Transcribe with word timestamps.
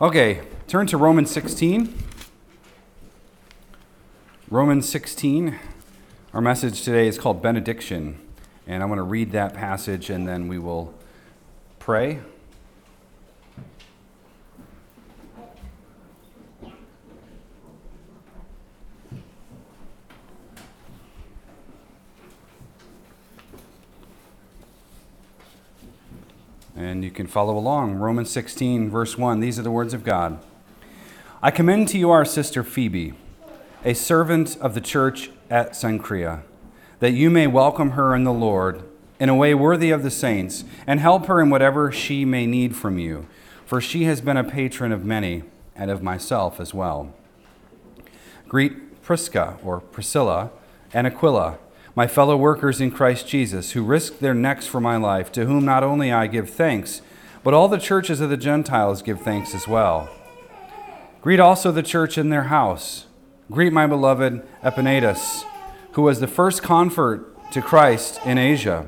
Okay, 0.00 0.42
turn 0.68 0.86
to 0.86 0.96
Romans 0.96 1.28
16. 1.32 1.92
Romans 4.48 4.88
16. 4.88 5.58
Our 6.32 6.40
message 6.40 6.82
today 6.82 7.08
is 7.08 7.18
called 7.18 7.42
Benediction. 7.42 8.16
And 8.68 8.80
I'm 8.80 8.90
going 8.90 8.98
to 8.98 9.02
read 9.02 9.32
that 9.32 9.54
passage 9.54 10.08
and 10.08 10.28
then 10.28 10.46
we 10.46 10.56
will 10.56 10.94
pray. 11.80 12.20
And 26.98 27.04
you 27.04 27.12
can 27.12 27.28
follow 27.28 27.56
along. 27.56 27.94
Romans 27.94 28.28
16, 28.28 28.90
verse 28.90 29.16
1. 29.16 29.38
These 29.38 29.56
are 29.56 29.62
the 29.62 29.70
words 29.70 29.94
of 29.94 30.02
God. 30.02 30.40
I 31.40 31.52
commend 31.52 31.86
to 31.90 31.98
you 31.98 32.10
our 32.10 32.24
sister 32.24 32.64
Phoebe, 32.64 33.14
a 33.84 33.94
servant 33.94 34.56
of 34.56 34.74
the 34.74 34.80
church 34.80 35.30
at 35.48 35.74
Cenchreae, 35.74 36.42
that 36.98 37.12
you 37.12 37.30
may 37.30 37.46
welcome 37.46 37.90
her 37.90 38.16
in 38.16 38.24
the 38.24 38.32
Lord 38.32 38.82
in 39.20 39.28
a 39.28 39.36
way 39.36 39.54
worthy 39.54 39.92
of 39.92 40.02
the 40.02 40.10
saints, 40.10 40.64
and 40.88 40.98
help 40.98 41.26
her 41.26 41.40
in 41.40 41.50
whatever 41.50 41.92
she 41.92 42.24
may 42.24 42.46
need 42.46 42.74
from 42.74 42.98
you, 42.98 43.28
for 43.64 43.80
she 43.80 44.02
has 44.02 44.20
been 44.20 44.36
a 44.36 44.42
patron 44.42 44.90
of 44.90 45.04
many, 45.04 45.44
and 45.76 45.92
of 45.92 46.02
myself 46.02 46.58
as 46.58 46.74
well. 46.74 47.14
Greet 48.48 49.02
Prisca, 49.02 49.56
or 49.62 49.78
Priscilla, 49.78 50.50
and 50.92 51.06
Aquila 51.06 51.58
my 51.98 52.06
fellow 52.06 52.36
workers 52.36 52.80
in 52.80 52.92
Christ 52.92 53.26
Jesus, 53.26 53.72
who 53.72 53.82
risked 53.82 54.20
their 54.20 54.32
necks 54.32 54.68
for 54.68 54.80
my 54.80 54.96
life, 54.96 55.32
to 55.32 55.46
whom 55.46 55.64
not 55.64 55.82
only 55.82 56.12
I 56.12 56.28
give 56.28 56.48
thanks, 56.48 57.02
but 57.42 57.54
all 57.54 57.66
the 57.66 57.76
churches 57.76 58.20
of 58.20 58.30
the 58.30 58.36
Gentiles 58.36 59.02
give 59.02 59.20
thanks 59.20 59.52
as 59.52 59.66
well. 59.66 60.08
Greet 61.22 61.40
also 61.40 61.72
the 61.72 61.82
church 61.82 62.16
in 62.16 62.28
their 62.28 62.44
house. 62.44 63.06
Greet 63.50 63.72
my 63.72 63.84
beloved 63.88 64.46
Epaenetus, 64.62 65.42
who 65.94 66.02
was 66.02 66.20
the 66.20 66.28
first 66.28 66.62
convert 66.62 67.50
to 67.50 67.60
Christ 67.60 68.20
in 68.24 68.38
Asia. 68.38 68.86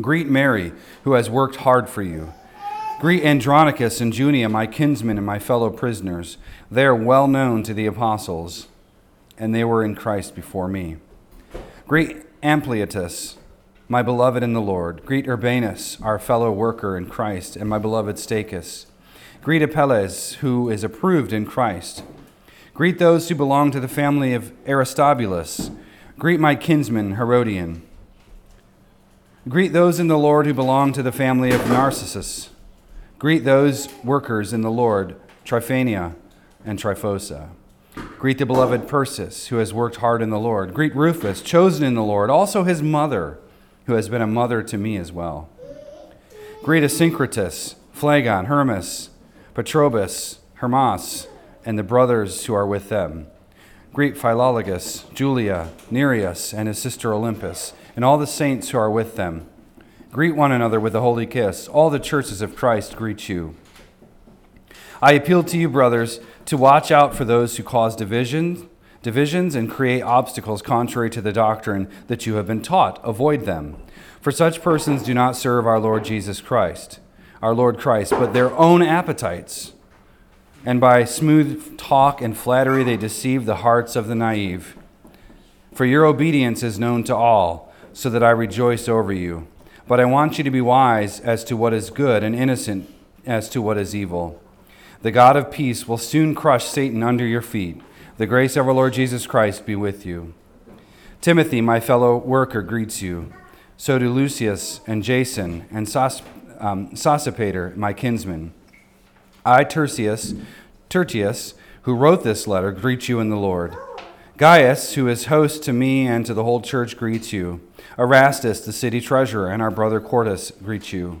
Greet 0.00 0.28
Mary, 0.28 0.72
who 1.02 1.14
has 1.14 1.28
worked 1.28 1.56
hard 1.56 1.88
for 1.88 2.02
you. 2.02 2.32
Greet 3.00 3.24
Andronicus 3.24 4.00
and 4.00 4.14
Junia, 4.14 4.48
my 4.48 4.68
kinsmen 4.68 5.16
and 5.16 5.26
my 5.26 5.40
fellow 5.40 5.68
prisoners. 5.68 6.38
They 6.70 6.84
are 6.84 6.94
well 6.94 7.26
known 7.26 7.64
to 7.64 7.74
the 7.74 7.86
apostles, 7.86 8.68
and 9.36 9.52
they 9.52 9.64
were 9.64 9.82
in 9.82 9.96
Christ 9.96 10.36
before 10.36 10.68
me. 10.68 10.98
Greet 11.88 12.18
Ampliatus, 12.42 13.36
my 13.88 14.02
beloved 14.02 14.42
in 14.42 14.52
the 14.52 14.60
Lord. 14.60 15.06
Greet 15.06 15.26
Urbanus, 15.26 15.98
our 16.02 16.18
fellow 16.18 16.52
worker 16.52 16.98
in 16.98 17.06
Christ, 17.06 17.56
and 17.56 17.66
my 17.66 17.78
beloved 17.78 18.16
Stachys. 18.16 18.84
Greet 19.40 19.62
Apelles, 19.62 20.34
who 20.34 20.68
is 20.68 20.84
approved 20.84 21.32
in 21.32 21.46
Christ. 21.46 22.04
Greet 22.74 22.98
those 22.98 23.30
who 23.30 23.34
belong 23.34 23.70
to 23.70 23.80
the 23.80 23.88
family 23.88 24.34
of 24.34 24.52
Aristobulus. 24.66 25.70
Greet 26.18 26.38
my 26.38 26.54
kinsman 26.54 27.14
Herodion. 27.14 27.80
Greet 29.48 29.72
those 29.72 29.98
in 29.98 30.08
the 30.08 30.18
Lord 30.18 30.44
who 30.44 30.52
belong 30.52 30.92
to 30.92 31.02
the 31.02 31.10
family 31.10 31.52
of 31.52 31.70
Narcissus. 31.70 32.50
Greet 33.18 33.44
those 33.44 33.88
workers 34.04 34.52
in 34.52 34.60
the 34.60 34.70
Lord, 34.70 35.16
Tryphania 35.42 36.14
and 36.66 36.78
Tryphosa. 36.78 37.48
Greet 38.18 38.38
the 38.38 38.46
beloved 38.46 38.88
Persis, 38.88 39.46
who 39.46 39.56
has 39.56 39.72
worked 39.72 39.96
hard 39.96 40.22
in 40.22 40.30
the 40.30 40.38
Lord. 40.38 40.74
Greet 40.74 40.94
Rufus, 40.94 41.40
chosen 41.40 41.84
in 41.84 41.94
the 41.94 42.02
Lord, 42.02 42.30
also 42.30 42.64
his 42.64 42.82
mother, 42.82 43.38
who 43.86 43.94
has 43.94 44.08
been 44.08 44.22
a 44.22 44.26
mother 44.26 44.62
to 44.62 44.76
me 44.76 44.96
as 44.96 45.12
well. 45.12 45.48
Greet 46.62 46.82
Asyncritus, 46.82 47.76
Phlegon, 47.92 48.46
Hermes, 48.46 49.10
Patrobas, 49.54 50.38
Hermas, 50.54 51.28
and 51.64 51.78
the 51.78 51.82
brothers 51.82 52.46
who 52.46 52.54
are 52.54 52.66
with 52.66 52.88
them. 52.88 53.28
Greet 53.92 54.16
Philologus, 54.16 55.12
Julia, 55.14 55.70
Nereus, 55.90 56.52
and 56.52 56.68
his 56.68 56.78
sister 56.78 57.10
Olympas, 57.10 57.72
and 57.96 58.04
all 58.04 58.18
the 58.18 58.26
saints 58.26 58.70
who 58.70 58.78
are 58.78 58.90
with 58.90 59.16
them. 59.16 59.48
Greet 60.12 60.34
one 60.36 60.52
another 60.52 60.80
with 60.80 60.94
a 60.94 61.00
holy 61.00 61.26
kiss. 61.26 61.68
All 61.68 61.90
the 61.90 61.98
churches 61.98 62.42
of 62.42 62.56
Christ 62.56 62.96
greet 62.96 63.28
you. 63.28 63.54
I 65.00 65.12
appeal 65.12 65.44
to 65.44 65.56
you, 65.58 65.68
brothers, 65.68 66.20
to 66.48 66.56
watch 66.56 66.90
out 66.90 67.14
for 67.14 67.26
those 67.26 67.58
who 67.58 67.62
cause 67.62 67.94
divisions, 67.94 68.64
divisions 69.02 69.54
and 69.54 69.70
create 69.70 70.00
obstacles 70.00 70.62
contrary 70.62 71.10
to 71.10 71.20
the 71.20 71.30
doctrine 71.30 71.90
that 72.06 72.24
you 72.24 72.36
have 72.36 72.46
been 72.46 72.62
taught. 72.62 72.98
Avoid 73.04 73.44
them. 73.44 73.76
For 74.22 74.32
such 74.32 74.62
persons 74.62 75.02
do 75.02 75.12
not 75.12 75.36
serve 75.36 75.66
our 75.66 75.78
Lord 75.78 76.06
Jesus 76.06 76.40
Christ, 76.40 77.00
our 77.42 77.54
Lord 77.54 77.78
Christ, 77.78 78.12
but 78.12 78.32
their 78.32 78.50
own 78.56 78.80
appetites. 78.80 79.74
And 80.64 80.80
by 80.80 81.04
smooth 81.04 81.76
talk 81.76 82.22
and 82.22 82.34
flattery, 82.34 82.82
they 82.82 82.96
deceive 82.96 83.44
the 83.44 83.56
hearts 83.56 83.94
of 83.94 84.06
the 84.06 84.14
naive. 84.14 84.74
For 85.74 85.84
your 85.84 86.06
obedience 86.06 86.62
is 86.62 86.78
known 86.78 87.04
to 87.04 87.14
all, 87.14 87.70
so 87.92 88.08
that 88.08 88.22
I 88.22 88.30
rejoice 88.30 88.88
over 88.88 89.12
you. 89.12 89.48
But 89.86 90.00
I 90.00 90.06
want 90.06 90.38
you 90.38 90.44
to 90.44 90.50
be 90.50 90.62
wise 90.62 91.20
as 91.20 91.44
to 91.44 91.58
what 91.58 91.74
is 91.74 91.90
good 91.90 92.22
and 92.22 92.34
innocent 92.34 92.88
as 93.26 93.50
to 93.50 93.60
what 93.60 93.76
is 93.76 93.94
evil. 93.94 94.40
The 95.02 95.10
God 95.12 95.36
of 95.36 95.50
peace 95.52 95.86
will 95.86 95.98
soon 95.98 96.34
crush 96.34 96.64
Satan 96.64 97.02
under 97.02 97.24
your 97.24 97.42
feet. 97.42 97.80
The 98.16 98.26
grace 98.26 98.56
of 98.56 98.66
our 98.66 98.74
Lord 98.74 98.94
Jesus 98.94 99.26
Christ 99.28 99.64
be 99.64 99.76
with 99.76 100.04
you. 100.04 100.34
Timothy, 101.20 101.60
my 101.60 101.78
fellow 101.78 102.16
worker, 102.16 102.62
greets 102.62 103.00
you. 103.00 103.32
So 103.76 104.00
do 104.00 104.12
Lucius 104.12 104.80
and 104.88 105.04
Jason 105.04 105.66
and 105.70 105.88
Sos, 105.88 106.20
um, 106.58 106.90
Sosipater, 106.90 107.76
my 107.76 107.92
kinsman. 107.92 108.52
I, 109.46 109.62
Tertius, 109.62 110.34
Tertius, 110.88 111.54
who 111.82 111.94
wrote 111.94 112.24
this 112.24 112.48
letter, 112.48 112.72
greet 112.72 113.08
you 113.08 113.20
in 113.20 113.30
the 113.30 113.36
Lord. 113.36 113.76
Gaius, 114.36 114.94
who 114.94 115.06
is 115.06 115.26
host 115.26 115.62
to 115.64 115.72
me 115.72 116.06
and 116.08 116.26
to 116.26 116.34
the 116.34 116.44
whole 116.44 116.60
church, 116.60 116.96
greets 116.96 117.32
you. 117.32 117.60
Erastus, 117.96 118.60
the 118.60 118.72
city 118.72 119.00
treasurer, 119.00 119.48
and 119.48 119.62
our 119.62 119.70
brother 119.70 120.00
Quartus 120.00 120.50
greet 120.62 120.92
you. 120.92 121.20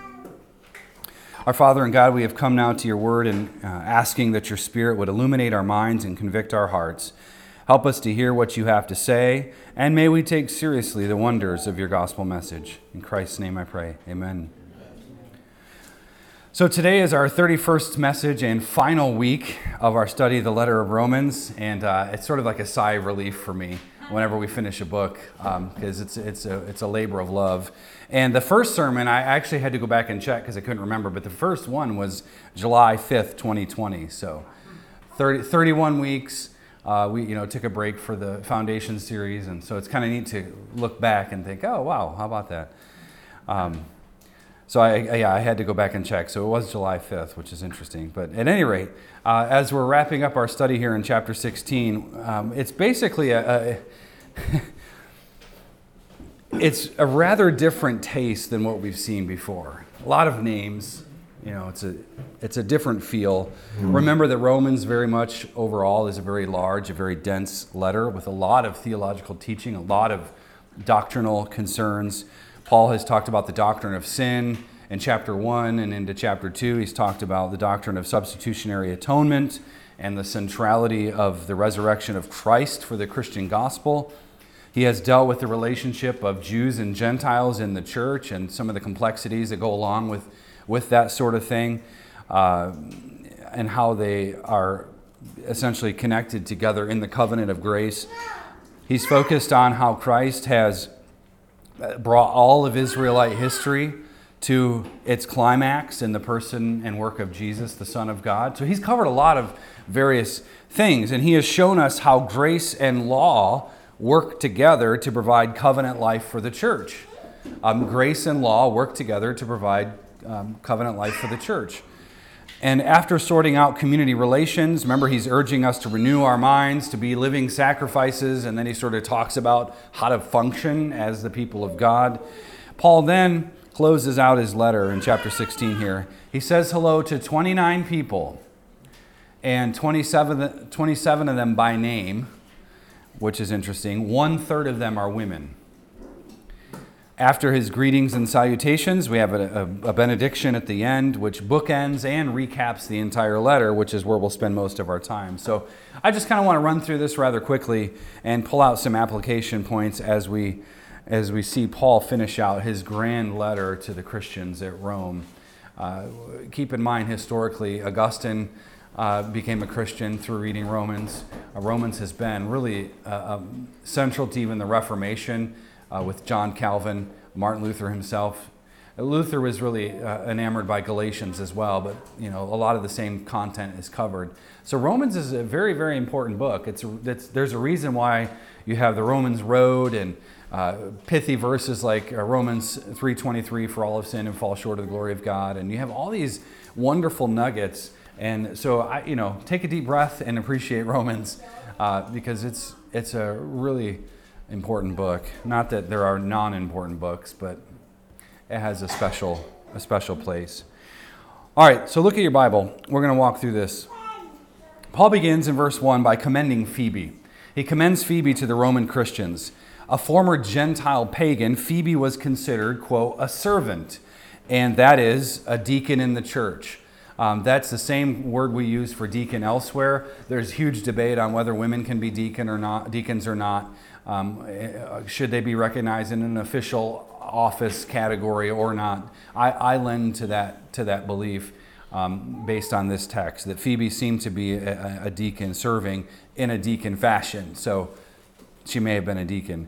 Our 1.43 1.53
Father 1.53 1.83
and 1.83 1.91
God, 1.91 2.13
we 2.13 2.21
have 2.21 2.35
come 2.35 2.55
now 2.55 2.71
to 2.73 2.87
your 2.87 2.97
word 2.97 3.25
and 3.25 3.49
uh, 3.63 3.67
asking 3.67 4.31
that 4.33 4.51
your 4.51 4.57
Spirit 4.57 4.95
would 4.97 5.09
illuminate 5.09 5.53
our 5.53 5.63
minds 5.63 6.05
and 6.05 6.15
convict 6.15 6.53
our 6.53 6.67
hearts. 6.67 7.13
Help 7.65 7.83
us 7.87 7.99
to 8.01 8.13
hear 8.13 8.31
what 8.31 8.57
you 8.57 8.65
have 8.65 8.85
to 8.85 8.93
say, 8.93 9.51
and 9.75 9.95
may 9.95 10.07
we 10.07 10.21
take 10.21 10.51
seriously 10.51 11.07
the 11.07 11.17
wonders 11.17 11.65
of 11.65 11.79
your 11.79 11.87
gospel 11.87 12.25
message. 12.25 12.77
In 12.93 13.01
Christ's 13.01 13.39
name 13.39 13.57
I 13.57 13.63
pray. 13.63 13.97
Amen. 14.07 14.51
So, 16.51 16.67
today 16.67 16.99
is 16.99 17.11
our 17.11 17.27
31st 17.27 17.97
message 17.97 18.43
and 18.43 18.63
final 18.63 19.15
week 19.15 19.57
of 19.79 19.95
our 19.95 20.05
study 20.05 20.37
of 20.37 20.43
the 20.43 20.51
letter 20.51 20.79
of 20.79 20.91
Romans, 20.91 21.53
and 21.57 21.83
uh, 21.83 22.09
it's 22.11 22.27
sort 22.27 22.37
of 22.37 22.45
like 22.45 22.59
a 22.59 22.67
sigh 22.67 22.91
of 22.91 23.05
relief 23.05 23.35
for 23.35 23.55
me 23.55 23.79
whenever 24.11 24.37
we 24.37 24.45
finish 24.45 24.81
a 24.81 24.85
book 24.85 25.19
because 25.37 26.01
um, 26.01 26.05
it's, 26.05 26.17
it's, 26.17 26.45
a, 26.45 26.57
it's 26.67 26.81
a 26.81 26.87
labor 26.87 27.19
of 27.19 27.29
love. 27.29 27.71
And 28.11 28.35
the 28.35 28.41
first 28.41 28.75
sermon, 28.75 29.07
I 29.07 29.21
actually 29.21 29.59
had 29.59 29.71
to 29.71 29.79
go 29.79 29.87
back 29.87 30.09
and 30.09 30.21
check 30.21 30.43
because 30.43 30.57
I 30.57 30.59
couldn't 30.59 30.81
remember, 30.81 31.09
but 31.09 31.23
the 31.23 31.29
first 31.29 31.69
one 31.69 31.95
was 31.95 32.23
July 32.55 32.97
5th, 32.97 33.37
2020. 33.37 34.09
So 34.09 34.45
30, 35.15 35.43
31 35.43 35.99
weeks. 35.99 36.49
Uh, 36.83 37.07
we 37.11 37.23
you 37.23 37.35
know 37.35 37.45
took 37.45 37.63
a 37.63 37.69
break 37.69 37.99
for 37.99 38.15
the 38.15 38.39
foundation 38.39 38.99
series, 38.99 39.47
and 39.47 39.63
so 39.63 39.77
it's 39.77 39.87
kind 39.87 40.03
of 40.03 40.09
neat 40.09 40.25
to 40.25 40.51
look 40.75 40.99
back 40.99 41.31
and 41.31 41.45
think, 41.45 41.63
oh 41.63 41.83
wow, 41.83 42.15
how 42.17 42.25
about 42.25 42.49
that? 42.49 42.73
Um, 43.47 43.85
so 44.65 44.79
I, 44.79 45.17
yeah, 45.17 45.33
I 45.33 45.39
had 45.39 45.57
to 45.57 45.63
go 45.63 45.73
back 45.73 45.93
and 45.93 46.05
check. 46.05 46.29
So 46.29 46.45
it 46.45 46.47
was 46.47 46.71
July 46.71 46.97
5th, 46.97 47.35
which 47.35 47.53
is 47.53 47.61
interesting. 47.61 48.07
But 48.07 48.33
at 48.33 48.47
any 48.47 48.63
rate, 48.63 48.89
uh, 49.25 49.45
as 49.49 49.71
we're 49.71 49.85
wrapping 49.85 50.23
up 50.23 50.35
our 50.35 50.47
study 50.47 50.77
here 50.77 50.95
in 50.95 51.03
chapter 51.03 51.33
16, 51.33 52.15
um, 52.23 52.53
it's 52.53 52.71
basically 52.71 53.31
a, 53.31 53.73
a 53.73 53.79
it's 56.53 56.89
a 56.97 57.05
rather 57.05 57.51
different 57.51 58.03
taste 58.03 58.49
than 58.49 58.63
what 58.63 58.79
we've 58.79 58.97
seen 58.97 59.25
before. 59.25 59.85
A 60.05 60.09
lot 60.09 60.27
of 60.27 60.43
names, 60.43 61.03
you 61.45 61.51
know, 61.51 61.69
it's 61.69 61.83
a 61.83 61.95
it's 62.41 62.57
a 62.57 62.63
different 62.63 63.03
feel. 63.03 63.51
Mm-hmm. 63.77 63.95
Remember 63.95 64.27
that 64.27 64.37
Romans 64.37 64.83
very 64.83 65.07
much 65.07 65.47
overall 65.55 66.07
is 66.07 66.17
a 66.17 66.21
very 66.21 66.45
large, 66.45 66.89
a 66.89 66.93
very 66.93 67.15
dense 67.15 67.73
letter 67.75 68.09
with 68.09 68.27
a 68.27 68.31
lot 68.31 68.65
of 68.65 68.77
theological 68.77 69.35
teaching, 69.35 69.75
a 69.75 69.81
lot 69.81 70.11
of 70.11 70.31
doctrinal 70.85 71.45
concerns. 71.45 72.25
Paul 72.65 72.89
has 72.89 73.03
talked 73.03 73.27
about 73.27 73.47
the 73.47 73.53
doctrine 73.53 73.93
of 73.93 74.05
sin 74.05 74.65
in 74.89 74.99
chapter 74.99 75.35
1 75.35 75.79
and 75.79 75.93
into 75.93 76.13
chapter 76.13 76.49
2 76.49 76.77
he's 76.77 76.93
talked 76.93 77.21
about 77.21 77.51
the 77.51 77.57
doctrine 77.57 77.97
of 77.97 78.05
substitutionary 78.05 78.91
atonement 78.91 79.59
and 79.97 80.17
the 80.17 80.23
centrality 80.23 81.11
of 81.11 81.47
the 81.47 81.55
resurrection 81.55 82.15
of 82.15 82.29
Christ 82.29 82.83
for 82.83 82.97
the 82.97 83.07
Christian 83.07 83.47
gospel. 83.47 84.11
He 84.71 84.83
has 84.83 85.01
dealt 85.01 85.27
with 85.27 85.41
the 85.41 85.47
relationship 85.47 86.23
of 86.23 86.41
Jews 86.41 86.79
and 86.79 86.95
Gentiles 86.95 87.59
in 87.59 87.73
the 87.73 87.81
church 87.81 88.31
and 88.31 88.49
some 88.49 88.69
of 88.69 88.73
the 88.73 88.79
complexities 88.79 89.49
that 89.49 89.57
go 89.57 89.73
along 89.73 90.07
with, 90.09 90.27
with 90.65 90.89
that 90.89 91.11
sort 91.11 91.35
of 91.35 91.45
thing, 91.45 91.81
uh, 92.29 92.71
and 93.51 93.69
how 93.69 93.93
they 93.93 94.35
are 94.35 94.87
essentially 95.45 95.91
connected 95.91 96.45
together 96.45 96.89
in 96.89 97.01
the 97.01 97.07
covenant 97.07 97.51
of 97.51 97.61
grace. 97.61 98.07
He's 98.87 99.05
focused 99.05 99.51
on 99.51 99.73
how 99.73 99.93
Christ 99.93 100.45
has 100.45 100.89
brought 101.99 102.31
all 102.31 102.65
of 102.65 102.77
Israelite 102.77 103.37
history 103.37 103.93
to 104.41 104.89
its 105.05 105.25
climax 105.25 106.01
in 106.01 106.13
the 106.13 106.19
person 106.19 106.81
and 106.85 106.97
work 106.97 107.19
of 107.19 107.31
Jesus, 107.31 107.75
the 107.75 107.85
Son 107.85 108.09
of 108.09 108.21
God. 108.21 108.57
So 108.57 108.65
he's 108.65 108.79
covered 108.79 109.05
a 109.05 109.11
lot 109.11 109.37
of 109.37 109.57
various 109.87 110.43
things, 110.69 111.11
and 111.11 111.23
he 111.23 111.33
has 111.33 111.45
shown 111.45 111.77
us 111.77 111.99
how 111.99 112.21
grace 112.21 112.73
and 112.73 113.07
law 113.07 113.69
work 114.01 114.39
together 114.39 114.97
to 114.97 115.11
provide 115.11 115.55
covenant 115.55 115.99
life 115.99 116.25
for 116.25 116.41
the 116.41 116.49
church. 116.49 117.05
Um, 117.63 117.85
grace 117.85 118.25
and 118.25 118.41
law 118.41 118.67
work 118.67 118.95
together 118.95 119.31
to 119.35 119.45
provide 119.45 119.93
um, 120.25 120.55
covenant 120.63 120.97
life 120.97 121.13
for 121.13 121.27
the 121.27 121.37
church. 121.37 121.83
And 122.63 122.81
after 122.81 123.19
sorting 123.19 123.55
out 123.55 123.77
community 123.77 124.15
relations, 124.15 124.85
remember 124.85 125.07
he's 125.07 125.27
urging 125.27 125.63
us 125.63 125.77
to 125.79 125.89
renew 125.89 126.23
our 126.23 126.37
minds, 126.37 126.89
to 126.89 126.97
be 126.97 127.15
living 127.15 127.47
sacrifices, 127.47 128.43
and 128.43 128.57
then 128.57 128.65
he 128.65 128.73
sort 128.73 128.95
of 128.95 129.03
talks 129.03 129.37
about 129.37 129.75
how 129.93 130.09
to 130.09 130.19
function 130.19 130.91
as 130.91 131.21
the 131.21 131.29
people 131.29 131.63
of 131.63 131.77
God. 131.77 132.19
Paul 132.77 133.03
then 133.03 133.51
closes 133.73 134.17
out 134.17 134.39
his 134.39 134.55
letter 134.55 134.91
in 134.91 135.01
chapter 135.01 135.29
16 135.29 135.77
here. 135.77 136.07
He 136.31 136.39
says 136.39 136.71
hello 136.71 137.03
to 137.03 137.19
29 137.19 137.83
people, 137.83 138.41
and 139.43 139.75
27, 139.75 140.69
27 140.71 141.29
of 141.29 141.35
them 141.35 141.53
by 141.53 141.75
name, 141.75 142.27
which 143.21 143.39
is 143.39 143.51
interesting. 143.51 144.09
One 144.09 144.37
third 144.37 144.67
of 144.67 144.79
them 144.79 144.97
are 144.97 145.09
women. 145.09 145.55
After 147.17 147.53
his 147.53 147.69
greetings 147.69 148.15
and 148.15 148.27
salutations, 148.27 149.07
we 149.07 149.19
have 149.19 149.31
a, 149.31 149.69
a, 149.83 149.89
a, 149.89 149.93
benediction 149.93 150.55
at 150.55 150.65
the 150.65 150.83
end, 150.83 151.17
which 151.17 151.43
bookends 151.43 152.03
and 152.03 152.29
recaps 152.29 152.87
the 152.87 152.97
entire 152.97 153.39
letter, 153.39 153.71
which 153.75 153.93
is 153.93 154.03
where 154.03 154.17
we'll 154.17 154.31
spend 154.31 154.55
most 154.55 154.79
of 154.79 154.89
our 154.89 154.99
time. 154.99 155.37
So 155.37 155.67
I 156.03 156.09
just 156.09 156.27
kind 156.27 156.39
of 156.39 156.47
want 156.47 156.55
to 156.55 156.61
run 156.61 156.81
through 156.81 156.97
this 156.97 157.19
rather 157.19 157.39
quickly 157.39 157.93
and 158.23 158.43
pull 158.43 158.59
out 158.59 158.79
some 158.79 158.95
application 158.95 159.63
points 159.63 159.99
as 160.01 160.27
we 160.27 160.63
as 161.05 161.31
we 161.31 161.43
see 161.43 161.67
Paul 161.67 161.99
finish 161.99 162.39
out 162.39 162.63
his 162.63 162.83
grand 162.83 163.37
letter 163.37 163.75
to 163.75 163.93
the 163.93 164.01
Christians 164.01 164.61
at 164.61 164.79
Rome. 164.79 165.25
Uh, 165.77 166.05
keep 166.51 166.73
in 166.73 166.81
mind, 166.81 167.07
historically, 167.07 167.83
Augustine 167.83 168.49
uh, 168.97 169.23
became 169.23 169.63
a 169.63 169.67
Christian 169.67 170.17
through 170.17 170.39
reading 170.39 170.67
Romans. 170.67 171.23
Uh, 171.55 171.61
Romans 171.61 171.99
has 171.99 172.11
been 172.11 172.49
really 172.49 172.91
uh, 173.05 173.35
um, 173.35 173.67
central 173.83 174.27
to 174.27 174.39
even 174.39 174.57
the 174.57 174.65
Reformation 174.65 175.55
uh, 175.89 176.03
with 176.03 176.25
John 176.25 176.53
Calvin, 176.53 177.09
Martin 177.35 177.63
Luther 177.63 177.89
himself. 177.89 178.51
Uh, 178.97 179.03
Luther 179.03 179.39
was 179.39 179.61
really 179.61 179.89
enamored 179.89 180.67
by 180.67 180.81
Galatians 180.81 181.39
as 181.39 181.53
well, 181.53 181.79
but 181.79 181.95
you 182.19 182.29
know 182.29 182.43
a 182.43 182.55
lot 182.55 182.75
of 182.75 182.83
the 182.83 182.89
same 182.89 183.23
content 183.25 183.79
is 183.79 183.87
covered. 183.89 184.35
So 184.63 184.77
Romans 184.77 185.15
is 185.15 185.33
a 185.33 185.43
very, 185.43 185.73
very 185.73 185.97
important 185.97 186.37
book. 186.37 186.67
It's, 186.67 186.83
it's 187.05 187.27
there's 187.27 187.53
a 187.53 187.57
reason 187.57 187.93
why 187.93 188.29
you 188.65 188.75
have 188.75 188.95
the 188.95 189.03
Romans 189.03 189.41
Road 189.41 189.93
and 189.93 190.17
uh, 190.51 190.91
pithy 191.07 191.35
verses 191.35 191.81
like 191.83 192.11
uh, 192.11 192.21
Romans 192.21 192.77
3:23 192.77 193.69
for 193.69 193.85
all 193.85 193.97
of 193.97 194.05
sin 194.05 194.27
and 194.27 194.37
fall 194.37 194.53
short 194.53 194.79
of 194.79 194.85
the 194.85 194.91
glory 194.91 195.13
of 195.13 195.23
God 195.23 195.55
and 195.55 195.71
you 195.71 195.77
have 195.77 195.89
all 195.89 196.09
these 196.09 196.41
wonderful 196.75 197.29
nuggets 197.29 197.91
and 198.21 198.55
so 198.57 198.81
I 198.81 199.03
you 199.03 199.17
know 199.17 199.41
take 199.45 199.65
a 199.65 199.67
deep 199.67 199.85
breath 199.85 200.21
and 200.21 200.37
appreciate 200.37 200.83
Romans 200.83 201.41
uh, 201.79 202.09
because 202.11 202.45
it's 202.45 202.75
it's 202.93 203.13
a 203.13 203.33
really 203.33 203.99
important 204.49 204.95
book. 204.95 205.25
Not 205.43 205.69
that 205.71 205.89
there 205.89 206.05
are 206.05 206.19
non-important 206.19 206.99
books 206.99 207.33
but 207.33 207.59
it 208.49 208.59
has 208.59 208.83
a 208.83 208.87
special 208.87 209.43
a 209.73 209.79
special 209.79 210.15
place. 210.15 210.63
All 211.57 211.67
right 211.67 211.89
so 211.89 211.99
look 211.99 212.13
at 212.13 212.21
your 212.21 212.31
Bible. 212.31 212.79
We're 212.87 213.01
going 213.01 213.13
to 213.13 213.19
walk 213.19 213.41
through 213.41 213.53
this. 213.53 213.87
Paul 214.93 215.09
begins 215.09 215.47
in 215.47 215.55
verse 215.55 215.81
1 215.81 216.03
by 216.03 216.15
commending 216.15 216.65
Phoebe. 216.65 217.13
He 217.55 217.63
commends 217.63 218.03
Phoebe 218.03 218.33
to 218.35 218.45
the 218.45 218.55
Roman 218.55 218.87
Christians. 218.87 219.51
A 219.89 219.97
former 219.97 220.37
Gentile 220.37 221.05
pagan, 221.05 221.55
Phoebe 221.55 221.95
was 221.95 222.17
considered, 222.17 222.81
quote, 222.81 223.15
a 223.17 223.27
servant, 223.27 223.99
and 224.49 224.75
that 224.75 224.99
is 224.99 225.43
a 225.47 225.57
deacon 225.57 225.99
in 225.99 226.13
the 226.13 226.21
church. 226.21 226.79
Um, 227.19 227.43
that's 227.43 227.69
the 227.69 227.77
same 227.77 228.31
word 228.31 228.53
we 228.53 228.65
use 228.65 228.93
for 228.93 229.07
deacon 229.07 229.43
elsewhere. 229.43 230.05
There's 230.29 230.53
huge 230.53 230.83
debate 230.83 231.17
on 231.17 231.33
whether 231.33 231.53
women 231.53 231.83
can 231.83 231.99
be 231.99 232.09
deacon 232.09 232.49
or 232.49 232.57
not, 232.57 232.91
deacons 232.91 233.27
or 233.27 233.35
not. 233.35 233.73
Um, 234.05 234.45
eh, 234.47 235.05
should 235.05 235.31
they 235.31 235.41
be 235.41 235.55
recognized 235.55 236.11
in 236.11 236.21
an 236.23 236.37
official 236.37 237.07
office 237.21 237.85
category 237.85 238.49
or 238.49 238.73
not? 238.73 239.13
I, 239.35 239.51
I 239.51 239.77
lend 239.77 240.15
to 240.15 240.27
that 240.27 240.73
to 240.73 240.83
that 240.85 241.05
belief 241.05 241.53
um, 241.91 242.45
based 242.45 242.73
on 242.73 242.87
this 242.87 243.05
text 243.05 243.45
that 243.45 243.59
Phoebe 243.59 243.89
seemed 243.89 244.21
to 244.21 244.29
be 244.29 244.53
a, 244.53 245.03
a 245.05 245.09
deacon 245.11 245.53
serving 245.53 246.07
in 246.35 246.49
a 246.49 246.57
deacon 246.57 246.95
fashion. 246.95 247.55
So 247.55 247.91
she 248.65 248.79
may 248.79 248.95
have 248.95 249.05
been 249.05 249.17
a 249.17 249.25
deacon. 249.25 249.67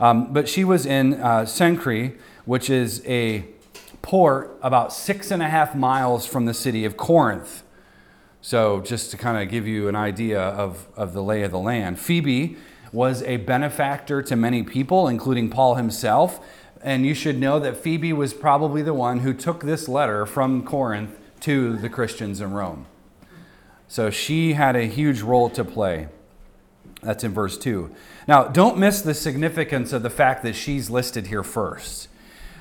Um, 0.00 0.32
but 0.32 0.48
she 0.48 0.64
was 0.64 0.86
in 0.86 1.14
uh, 1.14 1.40
Cenchreae, 1.40 2.16
which 2.44 2.70
is 2.70 3.04
a 3.06 3.44
port 4.08 4.58
about 4.62 4.90
six 4.90 5.30
and 5.30 5.42
a 5.42 5.48
half 5.48 5.74
miles 5.74 6.26
from 6.26 6.46
the 6.46 6.54
city 6.54 6.86
of 6.86 6.96
Corinth. 6.96 7.62
So, 8.40 8.80
just 8.80 9.10
to 9.10 9.18
kind 9.18 9.36
of 9.36 9.50
give 9.50 9.66
you 9.66 9.86
an 9.86 9.96
idea 9.96 10.40
of, 10.40 10.88
of 10.96 11.12
the 11.12 11.22
lay 11.22 11.42
of 11.42 11.50
the 11.50 11.58
land, 11.58 12.00
Phoebe 12.00 12.56
was 12.90 13.22
a 13.24 13.36
benefactor 13.36 14.22
to 14.22 14.34
many 14.34 14.62
people, 14.62 15.08
including 15.08 15.50
Paul 15.50 15.74
himself. 15.74 16.40
And 16.82 17.04
you 17.04 17.12
should 17.12 17.38
know 17.38 17.58
that 17.58 17.76
Phoebe 17.76 18.14
was 18.14 18.32
probably 18.32 18.80
the 18.80 18.94
one 18.94 19.18
who 19.18 19.34
took 19.34 19.64
this 19.64 19.90
letter 19.90 20.24
from 20.24 20.64
Corinth 20.64 21.18
to 21.40 21.76
the 21.76 21.90
Christians 21.90 22.40
in 22.40 22.52
Rome. 22.52 22.86
So, 23.88 24.08
she 24.08 24.54
had 24.54 24.74
a 24.74 24.84
huge 24.84 25.20
role 25.20 25.50
to 25.50 25.62
play. 25.62 26.08
That's 27.02 27.24
in 27.24 27.34
verse 27.34 27.58
2. 27.58 27.94
Now, 28.26 28.44
don't 28.44 28.78
miss 28.78 29.02
the 29.02 29.12
significance 29.12 29.92
of 29.92 30.02
the 30.02 30.08
fact 30.08 30.42
that 30.44 30.54
she's 30.54 30.88
listed 30.88 31.26
here 31.26 31.42
first. 31.42 32.08